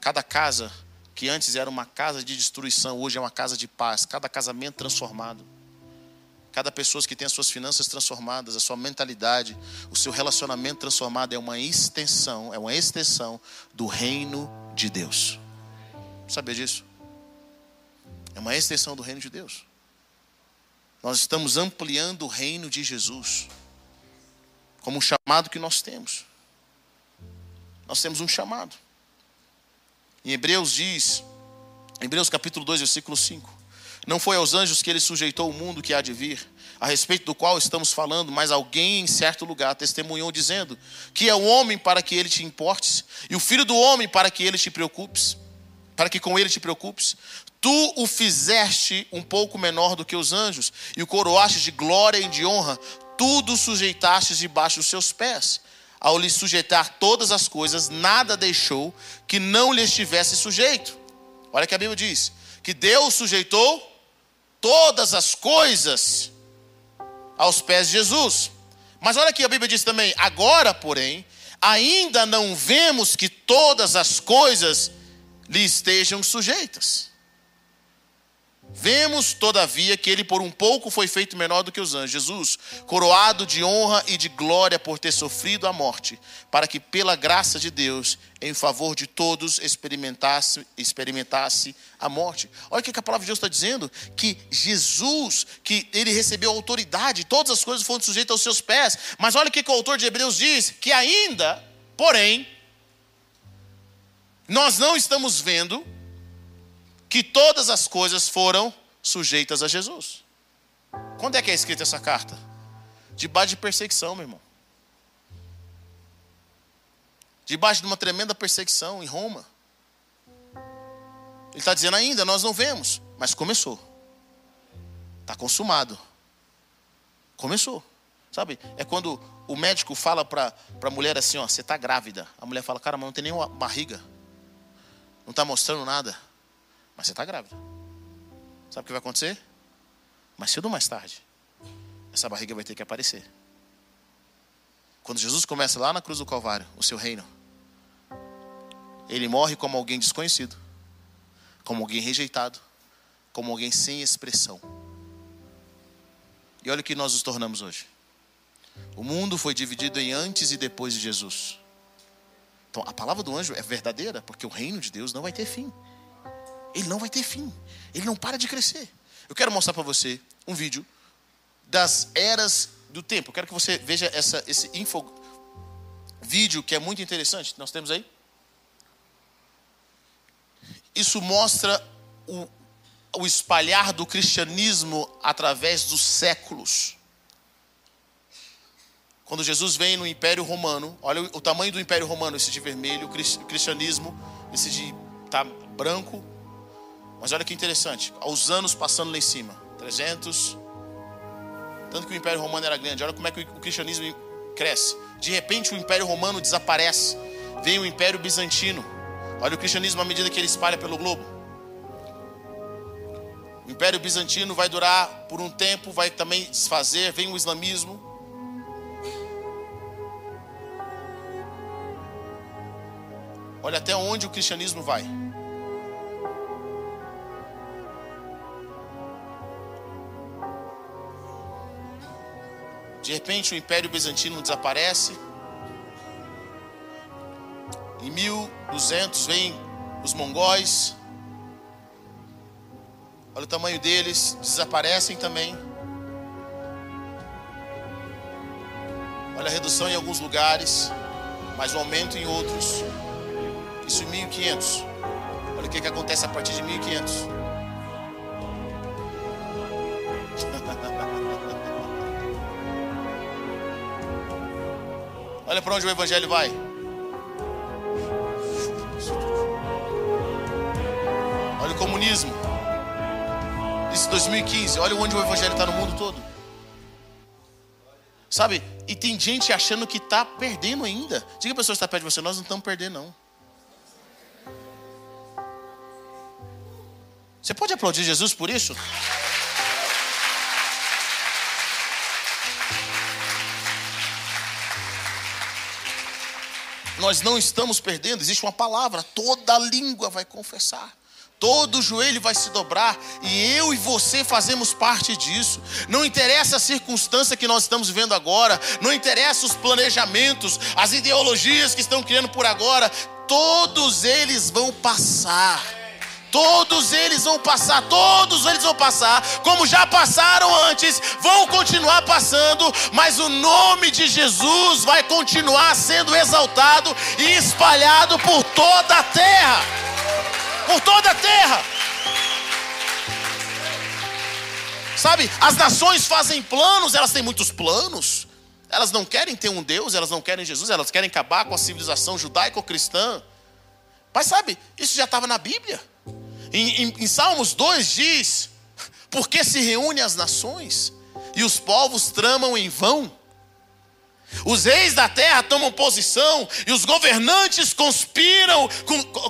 [0.00, 0.72] cada casa
[1.14, 4.74] que antes era uma casa de destruição, hoje é uma casa de paz, cada casamento
[4.74, 5.46] transformado.
[6.52, 9.56] Cada pessoa que tem as suas finanças transformadas, a sua mentalidade,
[9.90, 13.40] o seu relacionamento transformado é uma extensão, é uma extensão
[13.72, 15.38] do reino de Deus.
[16.28, 16.84] Sabia disso?
[18.34, 19.64] É uma extensão do reino de Deus.
[21.02, 23.48] Nós estamos ampliando o reino de Jesus.
[24.80, 26.24] Como um chamado que nós temos.
[27.86, 28.76] Nós temos um chamado.
[30.24, 31.22] Em Hebreus diz,
[32.00, 33.59] Hebreus capítulo 2, versículo 5.
[34.06, 36.46] Não foi aos anjos que ele sujeitou o mundo que há de vir,
[36.80, 40.78] a respeito do qual estamos falando, mas alguém em certo lugar testemunhou dizendo
[41.12, 44.30] que é o homem para que ele te importes e o filho do homem para
[44.30, 45.36] que ele te preocupes,
[45.94, 47.16] para que com ele te preocupes.
[47.60, 52.18] Tu o fizeste um pouco menor do que os anjos e o coroaste de glória
[52.18, 52.78] e de honra,
[53.18, 55.60] tudo sujeitaste debaixo dos seus pés.
[56.00, 58.94] Ao lhe sujeitar todas as coisas, nada deixou
[59.28, 60.98] que não lhe estivesse sujeito.
[61.52, 62.32] Olha que a Bíblia diz:
[62.62, 63.89] que Deus sujeitou
[64.60, 66.30] todas as coisas
[67.36, 68.50] aos pés de Jesus.
[69.00, 71.24] Mas olha aqui, a Bíblia diz também: agora, porém,
[71.60, 74.90] ainda não vemos que todas as coisas
[75.48, 77.09] lhe estejam sujeitas.
[78.72, 82.10] Vemos, todavia, que ele por um pouco foi feito menor do que os anjos.
[82.10, 86.18] Jesus, coroado de honra e de glória por ter sofrido a morte,
[86.50, 92.48] para que, pela graça de Deus, em favor de todos, experimentasse, experimentasse a morte.
[92.70, 97.24] Olha o que a palavra de Deus está dizendo: que Jesus, que ele recebeu autoridade,
[97.24, 98.96] todas as coisas foram sujeitas aos seus pés.
[99.18, 101.62] Mas olha o que o autor de Hebreus diz: que ainda,
[101.96, 102.46] porém,
[104.48, 105.84] nós não estamos vendo
[107.10, 110.22] que todas as coisas foram sujeitas a Jesus.
[111.18, 112.38] Quando é que é escrita essa carta?
[113.16, 114.40] Debaixo de perseguição, meu irmão.
[117.44, 119.44] Debaixo de uma tremenda perseguição em Roma.
[121.50, 123.78] Ele está dizendo ainda, nós não vemos, mas começou.
[125.22, 125.98] Está consumado.
[127.36, 127.84] Começou.
[128.30, 128.56] Sabe?
[128.76, 132.28] É quando o médico fala para a mulher assim: ó, você está grávida.
[132.38, 134.00] A mulher fala: cara, mas não tem nenhuma barriga.
[135.26, 136.16] Não está mostrando nada.
[137.00, 137.56] Mas você está grávida.
[138.70, 139.40] Sabe o que vai acontecer?
[140.36, 141.22] Mais cedo ou mais tarde,
[142.12, 143.24] essa barriga vai ter que aparecer.
[145.02, 147.24] Quando Jesus começa lá na cruz do Calvário, o seu reino,
[149.08, 150.54] ele morre como alguém desconhecido,
[151.64, 152.60] como alguém rejeitado,
[153.32, 154.60] como alguém sem expressão.
[156.62, 157.86] E olha o que nós nos tornamos hoje.
[158.94, 161.58] O mundo foi dividido em antes e depois de Jesus.
[162.70, 165.46] Então a palavra do anjo é verdadeira, porque o reino de Deus não vai ter
[165.46, 165.72] fim
[166.74, 167.52] ele não vai ter fim.
[167.94, 168.88] Ele não para de crescer.
[169.28, 170.84] Eu quero mostrar para você um vídeo
[171.66, 173.30] das eras do tempo.
[173.30, 175.04] Eu quero que você veja essa, esse info
[176.20, 177.54] vídeo que é muito interessante.
[177.58, 178.04] Nós temos aí.
[180.94, 181.82] Isso mostra
[182.26, 182.48] o,
[183.16, 186.96] o espalhar do cristianismo através dos séculos.
[189.24, 192.58] Quando Jesus vem no Império Romano, olha o, o tamanho do Império Romano, esse de
[192.58, 194.18] vermelho, o cristianismo,
[194.52, 194.92] esse de
[195.30, 196.24] tá, branco,
[197.20, 200.56] mas olha que interessante, aos anos passando lá em cima, 300,
[201.90, 204.14] tanto que o Império Romano era grande, olha como é que o cristianismo
[204.56, 204.96] cresce.
[205.18, 207.16] De repente o Império Romano desaparece,
[207.62, 208.84] vem o Império Bizantino.
[209.40, 211.22] Olha o cristianismo à medida que ele espalha pelo globo.
[213.66, 218.00] O Império Bizantino vai durar por um tempo, vai também desfazer, vem o islamismo.
[223.62, 225.04] Olha até onde o cristianismo vai.
[233.02, 235.18] De repente o Império Bizantino desaparece.
[238.02, 239.54] Em 1200 vem
[240.02, 240.96] os mongóis.
[243.34, 245.56] Olha o tamanho deles, desaparecem também.
[249.36, 250.90] Olha a redução em alguns lugares,
[251.56, 252.84] mas o aumento em outros.
[253.86, 254.84] Isso em 1500.
[255.56, 257.39] Olha o que, que acontece a partir de 1500.
[265.50, 266.48] Olha para onde o evangelho vai.
[271.60, 272.32] Olha o comunismo.
[273.92, 274.78] Isso 2015.
[274.78, 276.22] Olha onde o evangelho está no mundo todo.
[278.30, 278.62] Sabe?
[278.86, 281.26] E tem gente achando que está perdendo ainda.
[281.40, 283.14] Diga a pessoa que está perto de você, nós não estamos perdendo, não.
[287.42, 288.76] Você pode aplaudir Jesus por isso?
[297.00, 300.92] Nós não estamos perdendo, existe uma palavra, toda língua vai confessar.
[301.38, 305.58] Todo joelho vai se dobrar e eu e você fazemos parte disso.
[305.88, 311.74] Não interessa a circunstância que nós estamos vivendo agora, não interessa os planejamentos, as ideologias
[311.74, 312.90] que estão criando por agora,
[313.26, 315.79] todos eles vão passar.
[316.30, 322.72] Todos eles vão passar, todos eles vão passar, como já passaram antes, vão continuar passando,
[322.92, 329.60] mas o nome de Jesus vai continuar sendo exaltado e espalhado por toda a terra.
[330.66, 331.64] Por toda a terra.
[334.96, 338.28] Sabe, as nações fazem planos, elas têm muitos planos.
[338.68, 341.58] Elas não querem ter um Deus, elas não querem Jesus, elas querem acabar com a
[341.58, 343.20] civilização judaico-cristã.
[344.14, 345.80] Mas sabe, isso já estava na Bíblia.
[346.52, 348.50] Em, em, em Salmos 2 diz:
[349.10, 350.92] Porque se reúnem as nações
[351.34, 353.19] e os povos tramam em vão.
[354.44, 358.68] Os reis da terra tomam posição e os governantes conspiram,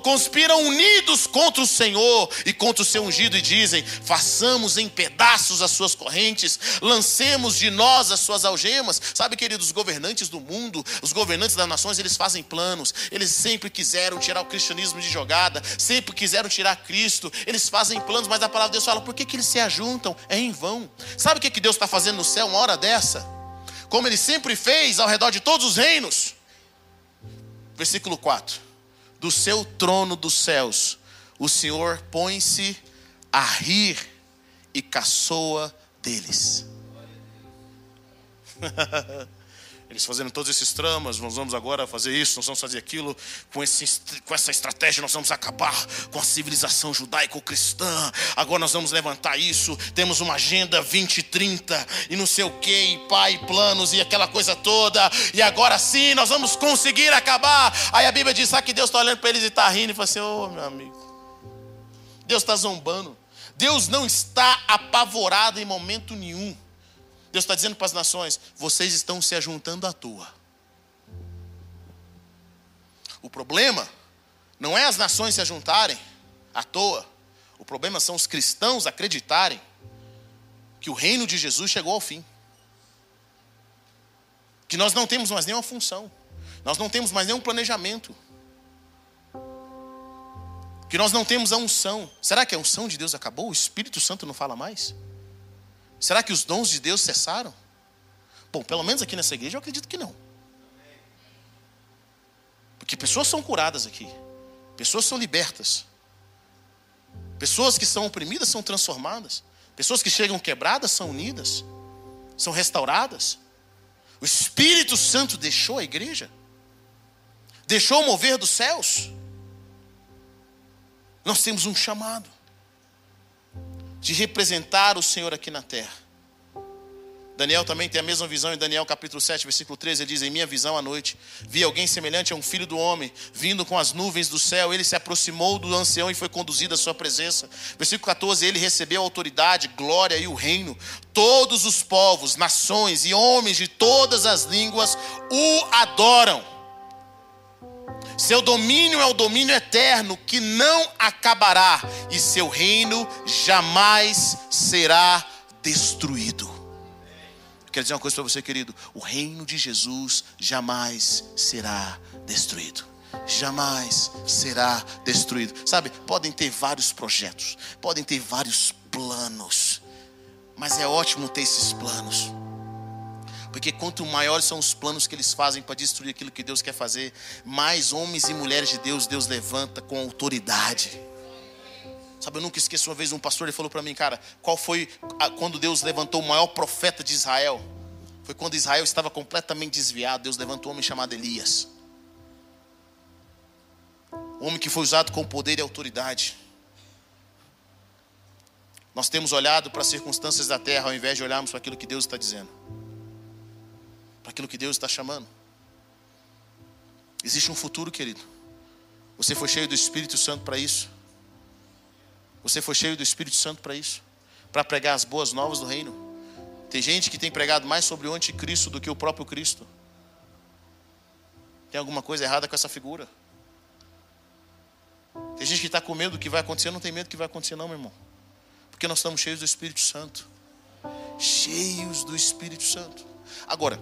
[0.02, 5.62] conspiram unidos contra o Senhor e contra o seu ungido e dizem: façamos em pedaços
[5.62, 9.00] as suas correntes, lancemos de nós as suas algemas.
[9.14, 12.94] Sabe, queridos, os governantes do mundo, os governantes das nações, eles fazem planos.
[13.10, 17.32] Eles sempre quiseram tirar o cristianismo de jogada, sempre quiseram tirar Cristo.
[17.46, 20.16] Eles fazem planos, mas a palavra de Deus fala: por que, que eles se ajuntam?
[20.28, 20.90] É em vão.
[21.16, 23.39] Sabe o que, que Deus está fazendo no céu uma hora dessa?
[23.90, 26.36] Como ele sempre fez ao redor de todos os reinos.
[27.76, 28.60] Versículo 4:
[29.18, 30.96] Do seu trono dos céus,
[31.38, 32.76] o Senhor põe-se
[33.32, 33.98] a rir
[34.72, 36.64] e caçoa deles.
[39.90, 43.16] Eles fazendo todos esses tramas, nós vamos agora fazer isso, nós vamos fazer aquilo,
[43.52, 43.84] com, esse,
[44.24, 45.74] com essa estratégia nós vamos acabar
[46.12, 48.12] com a civilização judaico-cristã.
[48.36, 53.08] Agora nós vamos levantar isso, temos uma agenda 2030 e não sei o que, e
[53.08, 57.76] pai, planos e aquela coisa toda, e agora sim nós vamos conseguir acabar.
[57.92, 59.94] Aí a Bíblia diz: sabe que Deus está olhando para eles e está rindo e
[59.94, 60.94] fala assim: Ô oh, meu amigo,
[62.28, 63.18] Deus está zombando.
[63.56, 66.56] Deus não está apavorado em momento nenhum.
[67.32, 70.32] Deus está dizendo para as nações: vocês estão se ajuntando à toa.
[73.22, 73.88] O problema
[74.58, 75.98] não é as nações se ajuntarem
[76.54, 77.06] à toa.
[77.58, 79.60] O problema são os cristãos acreditarem
[80.80, 82.24] que o reino de Jesus chegou ao fim.
[84.66, 86.10] Que nós não temos mais nenhuma função.
[86.64, 88.14] Nós não temos mais nenhum planejamento.
[90.88, 92.10] Que nós não temos a unção.
[92.20, 93.50] Será que a unção de Deus acabou?
[93.50, 94.94] O Espírito Santo não fala mais?
[96.00, 97.54] Será que os dons de Deus cessaram?
[98.50, 100.16] Bom, pelo menos aqui nessa igreja eu acredito que não.
[102.78, 104.08] Porque pessoas são curadas aqui,
[104.76, 105.84] pessoas são libertas,
[107.38, 109.44] pessoas que são oprimidas são transformadas,
[109.76, 111.62] pessoas que chegam quebradas são unidas,
[112.36, 113.38] são restauradas.
[114.20, 116.30] O Espírito Santo deixou a igreja,
[117.66, 119.10] deixou o mover dos céus.
[121.24, 122.28] Nós temos um chamado
[124.00, 126.10] de representar o Senhor aqui na terra.
[127.40, 130.28] Daniel também tem a mesma visão em Daniel capítulo 7, versículo 13, ele diz: Em
[130.28, 131.16] minha visão à noite,
[131.48, 134.74] vi alguém semelhante a um filho do homem, vindo com as nuvens do céu.
[134.74, 137.48] Ele se aproximou do ancião e foi conduzido à sua presença.
[137.78, 140.76] Versículo 14: Ele recebeu autoridade, glória e o reino.
[141.14, 144.98] Todos os povos, nações e homens de todas as línguas
[145.30, 146.59] o adoram.
[148.20, 151.80] Seu domínio é o domínio eterno que não acabará,
[152.10, 155.26] e seu reino jamais será
[155.62, 156.46] destruído.
[157.72, 162.84] quero dizer uma coisa para você, querido: o reino de Jesus jamais será destruído.
[163.26, 165.66] Jamais será destruído.
[165.66, 169.80] Sabe, podem ter vários projetos, podem ter vários planos,
[170.58, 172.30] mas é ótimo ter esses planos
[173.52, 176.72] porque quanto maiores são os planos que eles fazem para destruir aquilo que Deus quer
[176.72, 177.12] fazer,
[177.44, 181.00] mais homens e mulheres de Deus Deus levanta com autoridade.
[182.20, 184.88] Sabe, eu nunca esqueço uma vez um pastor ele falou para mim, cara, qual foi
[185.18, 187.60] a, quando Deus levantou o maior profeta de Israel?
[188.22, 191.66] Foi quando Israel estava completamente desviado, Deus levantou um homem chamado Elias.
[194.40, 196.36] Um homem que foi usado com poder e autoridade.
[198.94, 201.86] Nós temos olhado para as circunstâncias da terra ao invés de olharmos para aquilo que
[201.86, 202.79] Deus está dizendo
[204.22, 205.26] para aquilo que Deus está chamando.
[207.22, 208.20] Existe um futuro, querido.
[209.16, 210.90] Você foi cheio do Espírito Santo para isso.
[212.42, 214.02] Você foi cheio do Espírito Santo para isso.
[214.50, 216.10] Para pregar as boas novas do reino.
[216.70, 219.66] Tem gente que tem pregado mais sobre o anticristo do que o próprio Cristo.
[221.70, 223.08] Tem alguma coisa errada com essa figura.
[225.36, 227.16] Tem gente que está com medo do que vai acontecer, não tem medo do que
[227.16, 227.92] vai acontecer, não, meu irmão.
[228.70, 230.28] Porque nós estamos cheios do Espírito Santo.
[231.18, 233.04] Cheios do Espírito Santo.
[233.46, 233.78] Agora,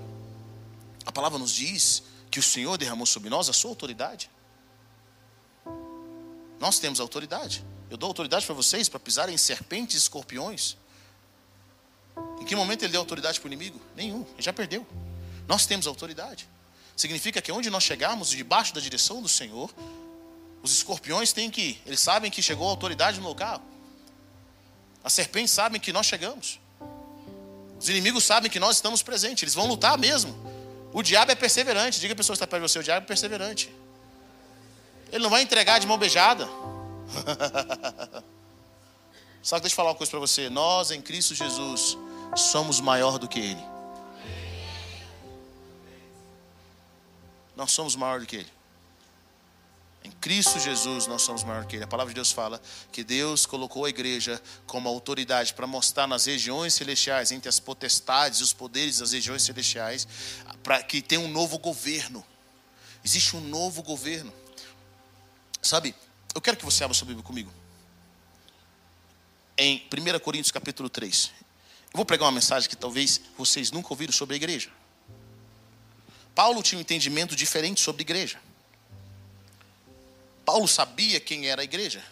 [1.08, 4.30] a palavra nos diz que o Senhor derramou sobre nós a sua autoridade.
[6.60, 7.64] Nós temos autoridade.
[7.88, 10.76] Eu dou autoridade para vocês para pisarem em serpentes e escorpiões.
[12.38, 13.80] Em que momento ele deu autoridade para o inimigo?
[13.96, 14.86] Nenhum, ele já perdeu.
[15.46, 16.46] Nós temos autoridade.
[16.94, 19.74] Significa que onde nós chegarmos, debaixo da direção do Senhor,
[20.62, 21.82] os escorpiões têm que ir.
[21.86, 23.62] Eles sabem que chegou a autoridade no local.
[25.02, 26.60] As serpentes sabem que nós chegamos.
[27.80, 29.44] Os inimigos sabem que nós estamos presentes.
[29.44, 30.57] Eles vão lutar mesmo.
[30.92, 32.00] O diabo é perseverante.
[32.00, 33.72] Diga a pessoa que está perto de você: o diabo é perseverante.
[35.10, 36.48] Ele não vai entregar de mão beijada.
[39.42, 40.50] Só que deixa eu falar uma coisa para você.
[40.50, 41.96] Nós em Cristo Jesus
[42.36, 43.64] somos maior do que Ele.
[47.56, 48.57] Nós somos maior do que Ele.
[50.08, 51.84] Em Cristo Jesus nós somos maior que Ele.
[51.84, 56.24] A palavra de Deus fala que Deus colocou a igreja como autoridade para mostrar nas
[56.24, 60.08] regiões celestiais, entre as potestades e os poderes das regiões celestiais,
[60.62, 62.24] para que tem um novo governo.
[63.04, 64.32] Existe um novo governo.
[65.60, 65.94] Sabe,
[66.34, 67.52] eu quero que você abra sua Bíblia comigo.
[69.58, 71.32] Em 1 Coríntios capítulo 3.
[71.92, 74.70] Eu vou pregar uma mensagem que talvez vocês nunca ouviram sobre a igreja.
[76.34, 78.47] Paulo tinha um entendimento diferente sobre a igreja.
[80.48, 82.02] Paulo sabia quem era a igreja.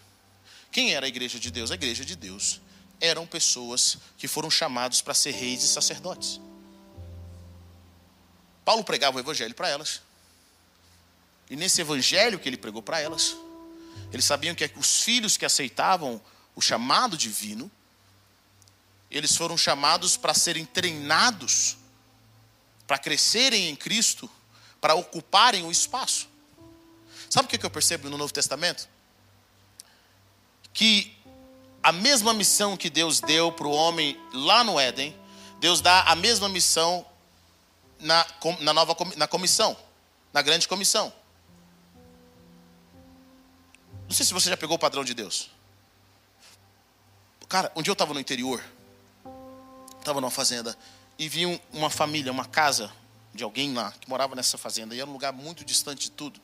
[0.70, 1.70] Quem era a igreja de Deus?
[1.70, 2.60] A igreja de Deus
[3.00, 6.38] eram pessoas que foram chamados para ser reis e sacerdotes.
[8.62, 10.02] Paulo pregava o evangelho para elas.
[11.48, 13.34] E nesse evangelho que ele pregou para elas,
[14.12, 16.20] eles sabiam que os filhos que aceitavam
[16.54, 17.70] o chamado divino,
[19.10, 21.78] eles foram chamados para serem treinados,
[22.86, 24.30] para crescerem em Cristo,
[24.78, 26.35] para ocuparem o espaço.
[27.28, 28.88] Sabe o que eu percebo no Novo Testamento?
[30.72, 31.16] Que
[31.82, 35.16] a mesma missão que Deus deu para o homem lá no Éden,
[35.60, 37.06] Deus dá a mesma missão
[37.98, 38.26] na,
[38.60, 39.76] na nova na comissão,
[40.32, 41.12] na grande comissão.
[44.08, 45.50] Não sei se você já pegou o padrão de Deus.
[47.48, 48.62] Cara, um dia eu estava no interior,
[49.98, 50.76] estava numa fazenda,
[51.18, 52.92] e vi uma família, uma casa
[53.32, 56.40] de alguém lá, que morava nessa fazenda, e era um lugar muito distante de tudo.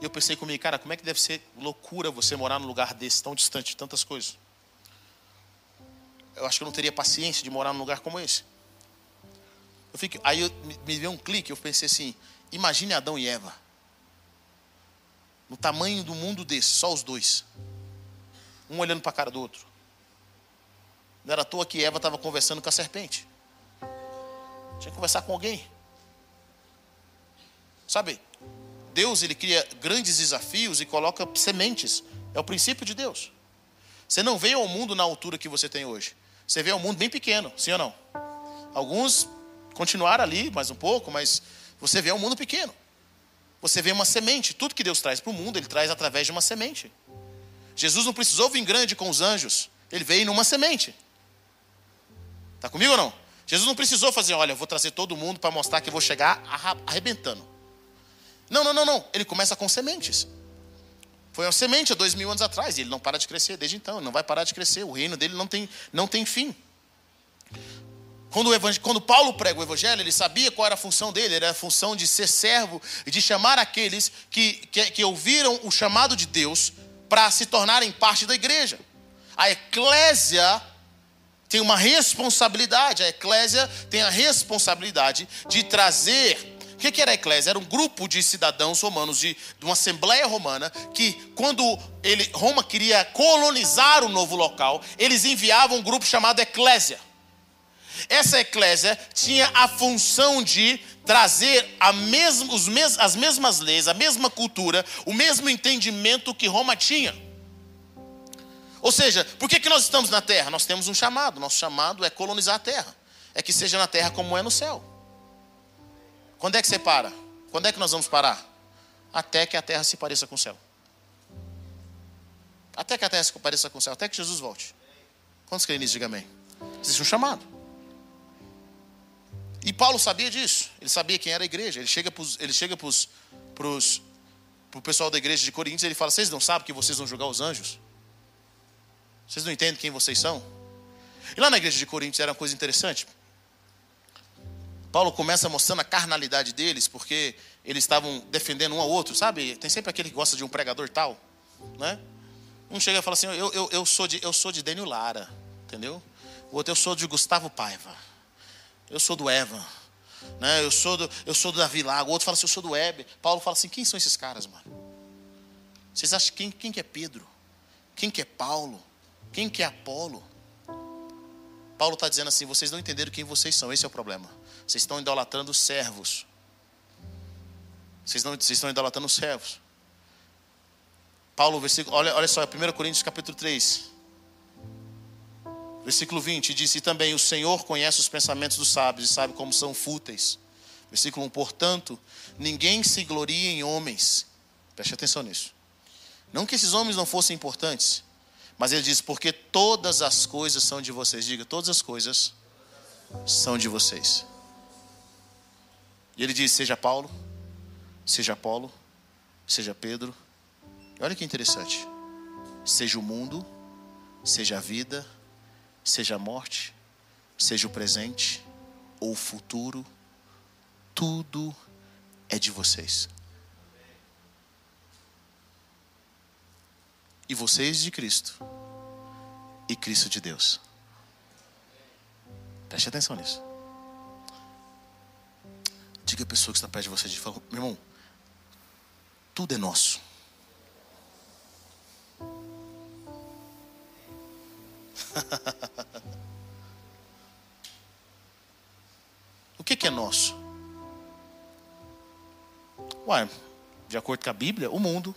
[0.00, 2.94] E eu pensei comigo, cara, como é que deve ser loucura você morar num lugar
[2.94, 4.38] desse, tão distante de tantas coisas?
[6.36, 8.44] Eu acho que eu não teria paciência de morar num lugar como esse.
[9.92, 12.14] Eu fico, aí eu, me, veio um clique, eu pensei assim,
[12.50, 13.54] imagine Adão e Eva
[15.48, 17.44] no tamanho do mundo desse, só os dois.
[18.68, 19.66] Um olhando para a cara do outro.
[21.24, 23.26] Não era à toa que Eva estava conversando com a serpente.
[24.80, 25.64] Tinha que conversar com alguém.
[27.86, 28.20] Sabe,
[28.94, 32.02] Deus ele cria grandes desafios e coloca sementes.
[32.32, 33.32] É o princípio de Deus.
[34.08, 36.16] Você não veio ao mundo na altura que você tem hoje.
[36.46, 37.94] Você veio ao mundo bem pequeno, sim ou não?
[38.72, 39.28] Alguns
[39.74, 41.42] continuaram ali mais um pouco, mas
[41.80, 42.72] você vê um mundo pequeno.
[43.60, 44.54] Você vê uma semente.
[44.54, 46.92] Tudo que Deus traz para o mundo, Ele traz através de uma semente.
[47.74, 49.68] Jesus não precisou vir grande com os anjos.
[49.90, 50.94] Ele veio numa semente.
[52.56, 53.12] Está comigo ou não?
[53.46, 56.00] Jesus não precisou fazer, olha, eu vou trazer todo mundo para mostrar que eu vou
[56.00, 56.42] chegar
[56.86, 57.53] arrebentando.
[58.50, 59.04] Não, não, não, não.
[59.12, 60.26] Ele começa com sementes.
[61.32, 63.76] Foi uma semente há dois mil anos atrás, e ele não para de crescer desde
[63.76, 66.54] então, ele não vai parar de crescer, o reino dele não tem, não tem fim.
[68.30, 71.54] Quando, quando, Paulo prega o evangelho, ele sabia qual era a função dele, era a
[71.54, 76.26] função de ser servo e de chamar aqueles que, que, que ouviram o chamado de
[76.26, 76.72] Deus
[77.08, 78.78] para se tornarem parte da igreja.
[79.36, 80.62] A eclésia
[81.48, 86.53] tem uma responsabilidade, a eclésia tem a responsabilidade de trazer.
[86.84, 87.48] Que, que era a eclésia?
[87.48, 91.62] Era um grupo de cidadãos romanos, de, de uma assembleia romana, que quando
[92.02, 97.00] ele, Roma queria colonizar um novo local, eles enviavam um grupo chamado eclésia.
[98.06, 101.74] Essa eclésia tinha a função de trazer
[102.52, 107.16] os mes, as mesmas leis, a mesma cultura, o mesmo entendimento que Roma tinha.
[108.82, 110.50] Ou seja, por que, que nós estamos na terra?
[110.50, 111.40] Nós temos um chamado.
[111.40, 112.94] Nosso chamado é colonizar a terra.
[113.34, 114.93] É que seja na terra como é no céu.
[116.44, 117.10] Quando é que você para?
[117.50, 118.38] Quando é que nós vamos parar?
[119.10, 120.54] Até que a terra se pareça com o céu.
[122.76, 123.94] Até que a terra se pareça com o céu.
[123.94, 124.74] Até que Jesus volte.
[125.46, 125.94] Quantos creem nisso?
[125.94, 126.26] Diga amém.
[126.82, 127.42] Existe um chamado.
[129.64, 130.70] E Paulo sabia disso.
[130.82, 131.80] Ele sabia quem era a igreja.
[131.80, 133.08] Ele chega para os ele chega pros,
[133.54, 134.02] pros,
[134.82, 137.40] pessoal da igreja de Coríntios, ele fala: Vocês não sabem que vocês vão julgar os
[137.40, 137.80] anjos?
[139.26, 140.44] Vocês não entendem quem vocês são?
[141.34, 143.06] E lá na igreja de Coríntios era uma coisa interessante.
[144.94, 147.34] Paulo começa mostrando a carnalidade deles, porque
[147.64, 149.56] eles estavam defendendo um ao outro, sabe?
[149.56, 151.18] Tem sempre aquele que gosta de um pregador tal,
[151.80, 151.98] né?
[152.70, 155.28] Um chega e fala assim: eu, eu, eu, sou de, eu sou de Daniel Lara,
[155.64, 156.00] entendeu?
[156.52, 157.92] O outro, eu sou de Gustavo Paiva.
[158.88, 159.66] Eu sou do Evan.
[160.38, 160.62] Né?
[160.62, 162.10] Eu, sou do, eu sou do Davi Lago.
[162.10, 163.04] O outro fala assim: eu sou do Weber.
[163.20, 164.64] Paulo fala assim: quem são esses caras, mano?
[165.92, 167.26] Vocês acham quem, quem que é Pedro?
[167.96, 168.80] Quem que é Paulo?
[169.32, 170.22] Quem que é Apolo?
[171.76, 174.30] Paulo está dizendo assim: vocês não entenderam quem vocês são, esse é o problema.
[174.66, 176.26] Vocês estão idolatrando servos.
[178.04, 179.60] Vocês, não, vocês estão idolatrando servos.
[181.36, 183.90] Paulo, versículo, olha, olha só, 1 Coríntios capítulo 3.
[185.84, 189.52] Versículo 20 diz: E também o Senhor conhece os pensamentos dos sábios e sabe como
[189.52, 190.38] são fúteis.
[190.90, 191.98] Versículo 1: Portanto,
[192.38, 194.26] ninguém se glorie em homens.
[194.74, 195.52] Preste atenção nisso.
[196.32, 198.02] Não que esses homens não fossem importantes,
[198.56, 201.24] mas ele diz: Porque todas as coisas são de vocês.
[201.24, 202.32] Diga, todas as coisas
[203.26, 204.24] são de vocês.
[206.16, 207.10] E ele diz: Seja Paulo,
[208.06, 208.72] seja Apolo,
[209.46, 210.14] seja Pedro.
[210.98, 211.86] E olha que interessante.
[212.64, 213.44] Seja o mundo,
[214.24, 215.06] seja a vida,
[215.82, 216.74] seja a morte,
[217.36, 218.44] seja o presente
[219.00, 219.84] ou o futuro,
[220.94, 221.54] tudo
[222.28, 223.08] é de vocês.
[227.28, 228.38] E vocês de Cristo,
[229.68, 230.60] e Cristo de Deus.
[232.68, 233.53] Preste atenção nisso.
[236.14, 237.76] Diga a pessoa que está perto de você, fala, meu irmão,
[239.34, 240.00] tudo é nosso.
[249.58, 250.36] o que, que é nosso?
[253.08, 253.28] Ué,
[253.88, 255.12] de acordo com a Bíblia, o mundo,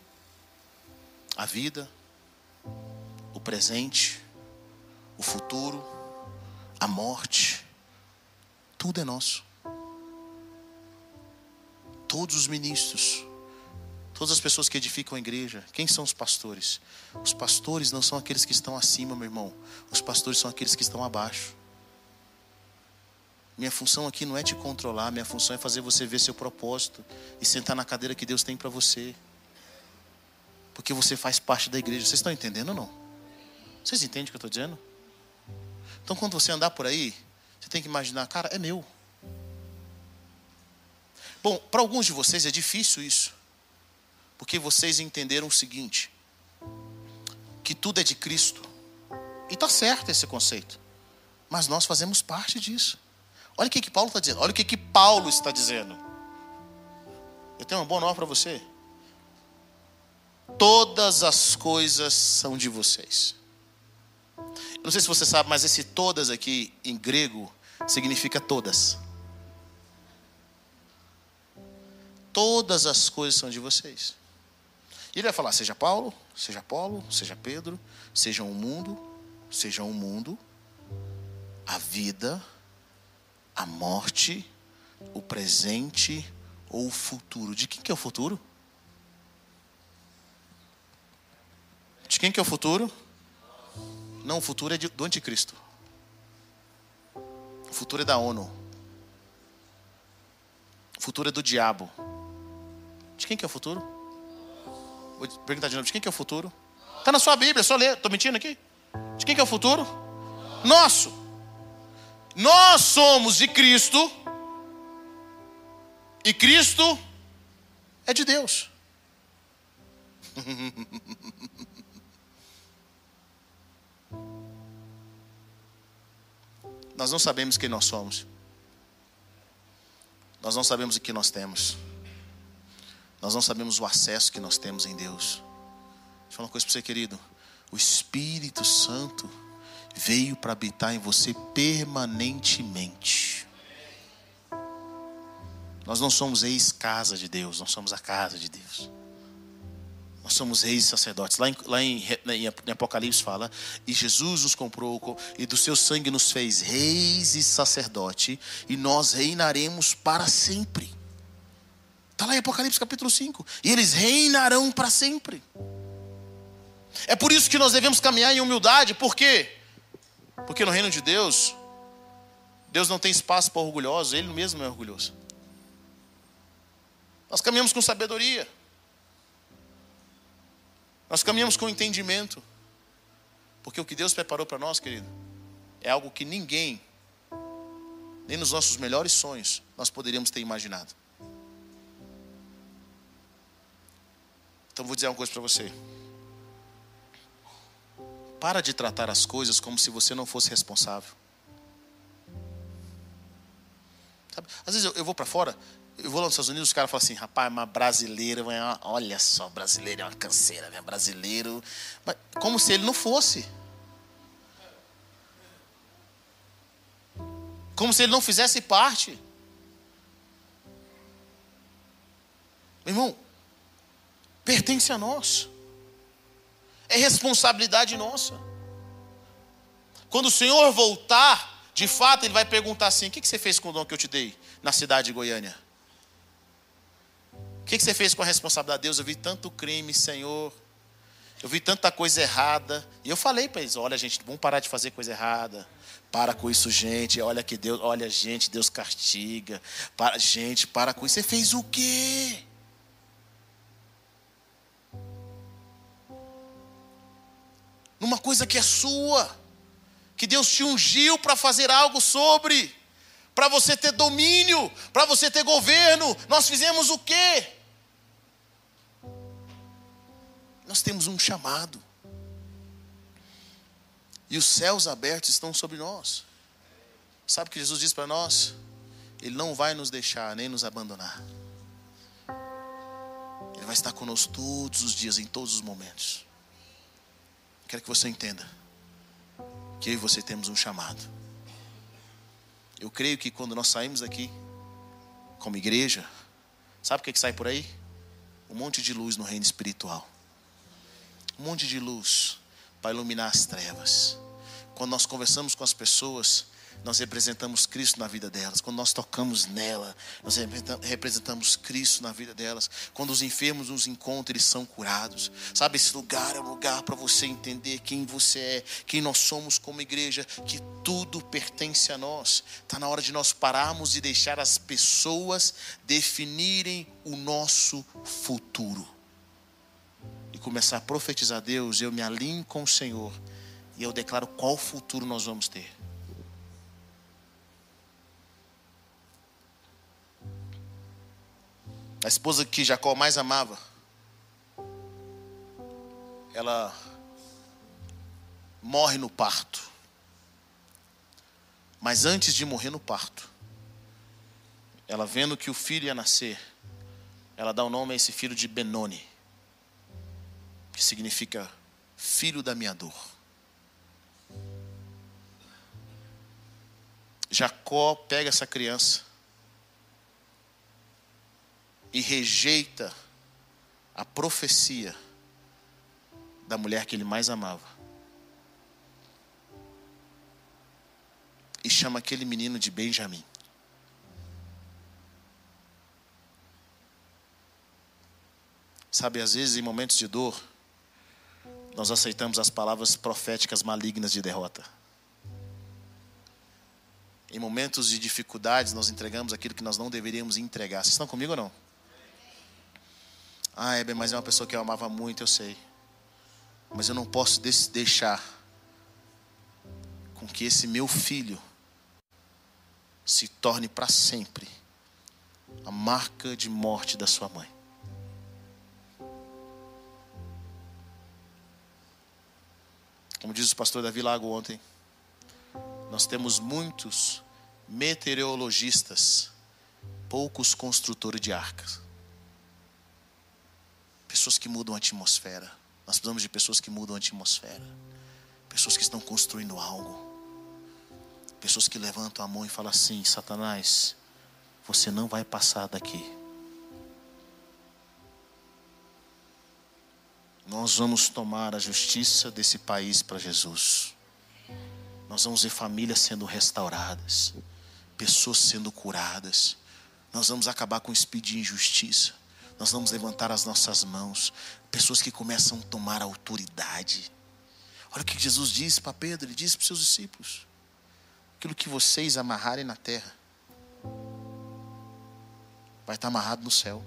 [1.35, 1.87] a vida,
[3.35, 4.19] o presente,
[5.15, 5.85] o futuro,
[6.79, 7.63] a morte,
[8.79, 9.45] tudo é nosso.
[12.07, 13.25] Todos os ministros,
[14.17, 16.81] Todas as pessoas que edificam a igreja, quem são os pastores?
[17.23, 19.53] Os pastores não são aqueles que estão acima, meu irmão.
[19.91, 21.53] Os pastores são aqueles que estão abaixo.
[23.55, 27.05] Minha função aqui não é te controlar, minha função é fazer você ver seu propósito
[27.39, 29.13] e sentar na cadeira que Deus tem para você.
[30.73, 32.03] Porque você faz parte da igreja.
[32.03, 32.89] Vocês estão entendendo ou não?
[33.85, 34.79] Vocês entendem o que eu estou dizendo?
[36.03, 37.13] Então, quando você andar por aí,
[37.61, 38.83] você tem que imaginar, cara, é meu.
[41.43, 43.33] Bom, para alguns de vocês é difícil isso.
[44.37, 46.11] Porque vocês entenderam o seguinte:
[47.63, 48.61] que tudo é de Cristo.
[49.49, 50.79] E está certo esse conceito.
[51.49, 52.99] Mas nós fazemos parte disso.
[53.57, 54.41] Olha o que, que Paulo está dizendo.
[54.41, 55.97] Olha o que, que Paulo está dizendo.
[57.57, 58.61] Eu tenho uma boa nova para você.
[60.57, 63.35] Todas as coisas são de vocês.
[64.37, 67.51] Eu não sei se você sabe, mas esse todas aqui em grego
[67.87, 68.97] significa todas.
[72.37, 74.13] Todas as coisas são de vocês.
[75.15, 77.79] E ele vai falar: seja Paulo, seja Apolo, seja Pedro,
[78.13, 78.95] seja o um mundo,
[79.49, 80.37] seja o um mundo,
[81.65, 82.39] a vida,
[83.55, 84.47] a morte,
[85.15, 86.31] o presente
[86.69, 87.55] ou o futuro.
[87.55, 88.39] De quem que é o futuro?
[92.07, 92.91] De quem que é o futuro?
[94.23, 95.55] Não, o futuro é do anticristo.
[97.15, 98.47] O futuro é da ONU.
[100.99, 101.89] O futuro é do diabo.
[103.17, 103.81] De quem que é o futuro?
[105.17, 106.53] Vou perguntar de novo: de quem que é o futuro?
[106.99, 107.93] Está na sua Bíblia, é só ler.
[107.93, 108.57] Estou mentindo aqui?
[109.17, 109.85] De quem que é o futuro?
[110.63, 111.11] Nosso.
[112.35, 114.11] Nós somos de Cristo.
[116.23, 116.99] E Cristo
[118.05, 118.69] é de Deus.
[126.95, 128.27] nós não sabemos quem nós somos.
[130.41, 131.77] Nós não sabemos o que nós temos.
[133.27, 135.25] Nós não sabemos o acesso que nós temos em Deus.
[135.25, 137.19] Deixa eu falar uma coisa para você, querido.
[137.69, 139.29] O Espírito Santo
[139.93, 143.45] veio para habitar em você permanentemente.
[145.85, 148.89] Nós não somos ex-casa de Deus, nós somos a casa de Deus.
[150.23, 151.37] Nós somos reis e sacerdotes.
[151.37, 152.05] Lá em, lá em,
[152.65, 153.51] em Apocalipse fala:
[153.85, 159.11] E Jesus nos comprou, e do seu sangue nos fez reis e sacerdote, e nós
[159.11, 160.95] reinaremos para sempre.
[162.17, 163.45] Está lá em Apocalipse capítulo 5.
[163.63, 165.43] E eles reinarão para sempre.
[167.05, 169.55] É por isso que nós devemos caminhar em humildade, por quê?
[170.47, 171.55] Porque no reino de Deus,
[172.69, 175.13] Deus não tem espaço para orgulhosos, Ele mesmo é orgulhoso.
[177.29, 178.47] Nós caminhamos com sabedoria.
[181.07, 182.41] Nós caminhamos com entendimento.
[183.61, 185.07] Porque o que Deus preparou para nós, querido,
[185.81, 186.81] é algo que ninguém,
[188.27, 190.95] nem nos nossos melhores sonhos, nós poderíamos ter imaginado.
[194.77, 195.73] Então vou dizer uma coisa para você.
[198.39, 201.15] Para de tratar as coisas como se você não fosse responsável.
[204.35, 204.47] Sabe?
[204.67, 205.57] Às vezes eu, eu vou para fora,
[205.97, 208.45] eu vou lá nos Estados Unidos, os caras falam assim, rapaz, mas brasileiro,
[208.83, 210.79] olha só, brasileiro é uma canseira, né?
[210.79, 211.59] brasileiro.
[212.05, 213.49] Mas, como se ele não fosse.
[217.75, 219.19] Como se ele não fizesse parte.
[222.85, 223.26] Meu irmão,
[224.47, 225.49] pertence a nós.
[226.87, 228.33] É responsabilidade nossa.
[230.09, 233.69] Quando o Senhor voltar, de fato, Ele vai perguntar assim: o que você fez com
[233.69, 234.33] o dom que eu te dei
[234.63, 235.53] na cidade de Goiânia?
[237.61, 238.83] O que você fez com a responsabilidade?
[238.83, 240.53] Deus, eu vi tanto crime, Senhor.
[241.43, 242.87] Eu vi tanta coisa errada.
[243.03, 245.67] E eu falei para eles: olha, gente, vamos parar de fazer coisa errada.
[246.09, 247.19] Para com isso, gente.
[247.19, 249.61] Olha que Deus, olha, gente, Deus castiga.
[249.97, 251.15] Para, gente, para com isso.
[251.15, 252.46] Você fez o quê?
[257.99, 259.35] Numa coisa que é sua,
[260.15, 262.75] que Deus te ungiu para fazer algo sobre,
[263.33, 266.15] para você ter domínio, para você ter governo.
[266.27, 267.53] Nós fizemos o quê?
[270.67, 271.81] Nós temos um chamado.
[274.29, 276.25] E os céus abertos estão sobre nós.
[277.25, 278.53] Sabe o que Jesus diz para nós?
[279.21, 281.23] Ele não vai nos deixar nem nos abandonar.
[283.55, 286.26] Ele vai estar conosco todos os dias, em todos os momentos.
[287.67, 288.47] Quero que você entenda
[289.79, 291.01] que eu e você temos um chamado.
[292.79, 294.29] Eu creio que quando nós saímos daqui,
[295.39, 296.07] como igreja,
[296.81, 297.65] sabe o que, é que sai por aí?
[298.49, 300.07] Um monte de luz no reino espiritual
[301.39, 302.39] um monte de luz
[302.81, 304.17] para iluminar as trevas.
[304.75, 306.45] Quando nós conversamos com as pessoas,
[306.87, 308.61] nós representamos Cristo na vida delas.
[308.61, 310.37] Quando nós tocamos nela, nós
[310.81, 312.69] representamos Cristo na vida delas.
[312.93, 315.31] Quando os enfermos nos encontram, eles são curados.
[315.53, 319.57] Sabe, esse lugar é um lugar para você entender quem você é, quem nós somos
[319.57, 322.43] como igreja, que tudo pertence a nós.
[322.63, 325.53] Está na hora de nós pararmos e deixar as pessoas
[325.85, 328.87] definirem o nosso futuro
[330.31, 333.11] e começar a profetizar Deus, eu me alinho com o Senhor
[333.77, 335.76] e eu declaro qual futuro nós vamos ter.
[342.07, 343.59] A esposa que Jacó mais amava,
[346.33, 346.73] ela
[348.63, 349.61] morre no parto.
[351.81, 353.29] Mas antes de morrer no parto,
[354.87, 356.39] ela vendo que o filho ia nascer,
[357.35, 359.05] ela dá o nome a esse filho de Benoni
[360.71, 361.51] que significa
[361.97, 362.95] filho da minha dor.
[367.29, 369.06] Jacó pega essa criança
[371.91, 372.93] e rejeita
[373.95, 374.95] a profecia
[376.47, 377.65] da mulher que ele mais amava.
[381.63, 383.23] E chama aquele menino de Benjamim.
[388.91, 390.41] Sabe, às vezes em momentos de dor,
[391.75, 394.63] nós aceitamos as palavras proféticas malignas de derrota.
[397.29, 400.83] Em momentos de dificuldades, nós entregamos aquilo que nós não deveríamos entregar.
[400.83, 401.66] Vocês estão comigo ou não?
[403.59, 405.57] Ah, Eber, mas é uma pessoa que eu amava muito, eu sei.
[406.69, 407.41] Mas eu não posso
[407.71, 408.23] deixar
[410.13, 411.41] com que esse meu filho
[413.03, 414.47] se torne para sempre
[415.65, 417.49] a marca de morte da sua mãe.
[423.19, 424.61] Como diz o pastor Davi Lago ontem,
[425.89, 427.23] nós temos muitos
[427.67, 429.31] meteorologistas,
[430.07, 431.86] poucos construtores de arcas.
[434.07, 435.51] Pessoas que mudam a atmosfera.
[435.85, 437.63] Nós precisamos de pessoas que mudam a atmosfera.
[438.49, 440.05] Pessoas que estão construindo algo.
[441.39, 443.95] Pessoas que levantam a mão e falam assim: Satanás,
[444.67, 446.17] você não vai passar daqui.
[450.47, 453.93] nós vamos tomar a justiça desse país para Jesus.
[455.09, 457.33] Nós vamos ver famílias sendo restauradas,
[457.97, 459.57] pessoas sendo curadas.
[460.13, 462.13] Nós vamos acabar com o espírito de injustiça.
[462.59, 464.33] Nós vamos levantar as nossas mãos.
[464.71, 467.11] Pessoas que começam a tomar autoridade.
[467.91, 470.47] Olha o que Jesus disse para Pedro: Ele disse para os seus discípulos:
[471.37, 473.13] Aquilo que vocês amarrarem na terra,
[475.85, 476.83] vai estar amarrado no céu.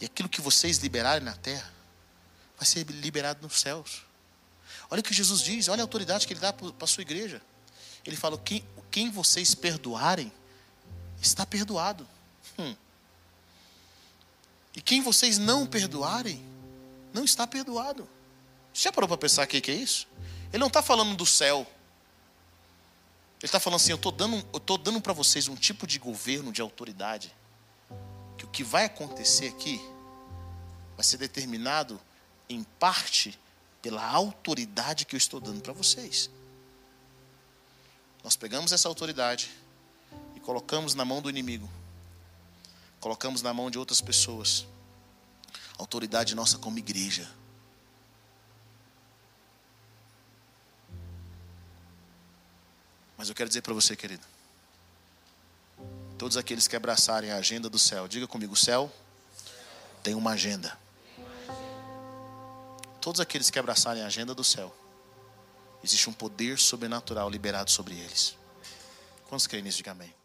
[0.00, 1.72] E aquilo que vocês liberarem na terra,
[2.56, 4.04] vai ser liberado nos céus.
[4.90, 7.42] Olha o que Jesus diz, olha a autoridade que ele dá para a sua igreja.
[8.04, 10.32] Ele fala: quem, quem vocês perdoarem,
[11.20, 12.06] está perdoado.
[12.58, 12.74] Hum.
[14.78, 16.40] E quem vocês não perdoarem,
[17.12, 18.08] não está perdoado.
[18.72, 20.06] Você já parou para pensar o que é isso?
[20.52, 21.66] Ele não está falando do céu.
[23.40, 26.52] Ele está falando assim: eu estou dando, eu dando para vocês um tipo de governo,
[26.52, 27.34] de autoridade,
[28.36, 29.80] que o que vai acontecer aqui
[30.94, 32.00] vai ser determinado
[32.48, 33.36] em parte
[33.82, 36.30] pela autoridade que eu estou dando para vocês.
[38.22, 39.50] Nós pegamos essa autoridade
[40.36, 41.68] e colocamos na mão do inimigo,
[43.00, 44.66] colocamos na mão de outras pessoas,
[45.78, 47.28] autoridade nossa como igreja.
[53.16, 54.24] Mas eu quero dizer para você, querido,
[56.16, 58.92] todos aqueles que abraçarem a agenda do céu, diga comigo: o céu
[60.02, 60.78] tem uma agenda.
[63.00, 64.74] Todos aqueles que abraçarem a agenda do céu,
[65.82, 68.36] existe um poder sobrenatural liberado sobre eles.
[69.28, 69.78] Quantos creem nisso?
[69.78, 70.17] Diga amém.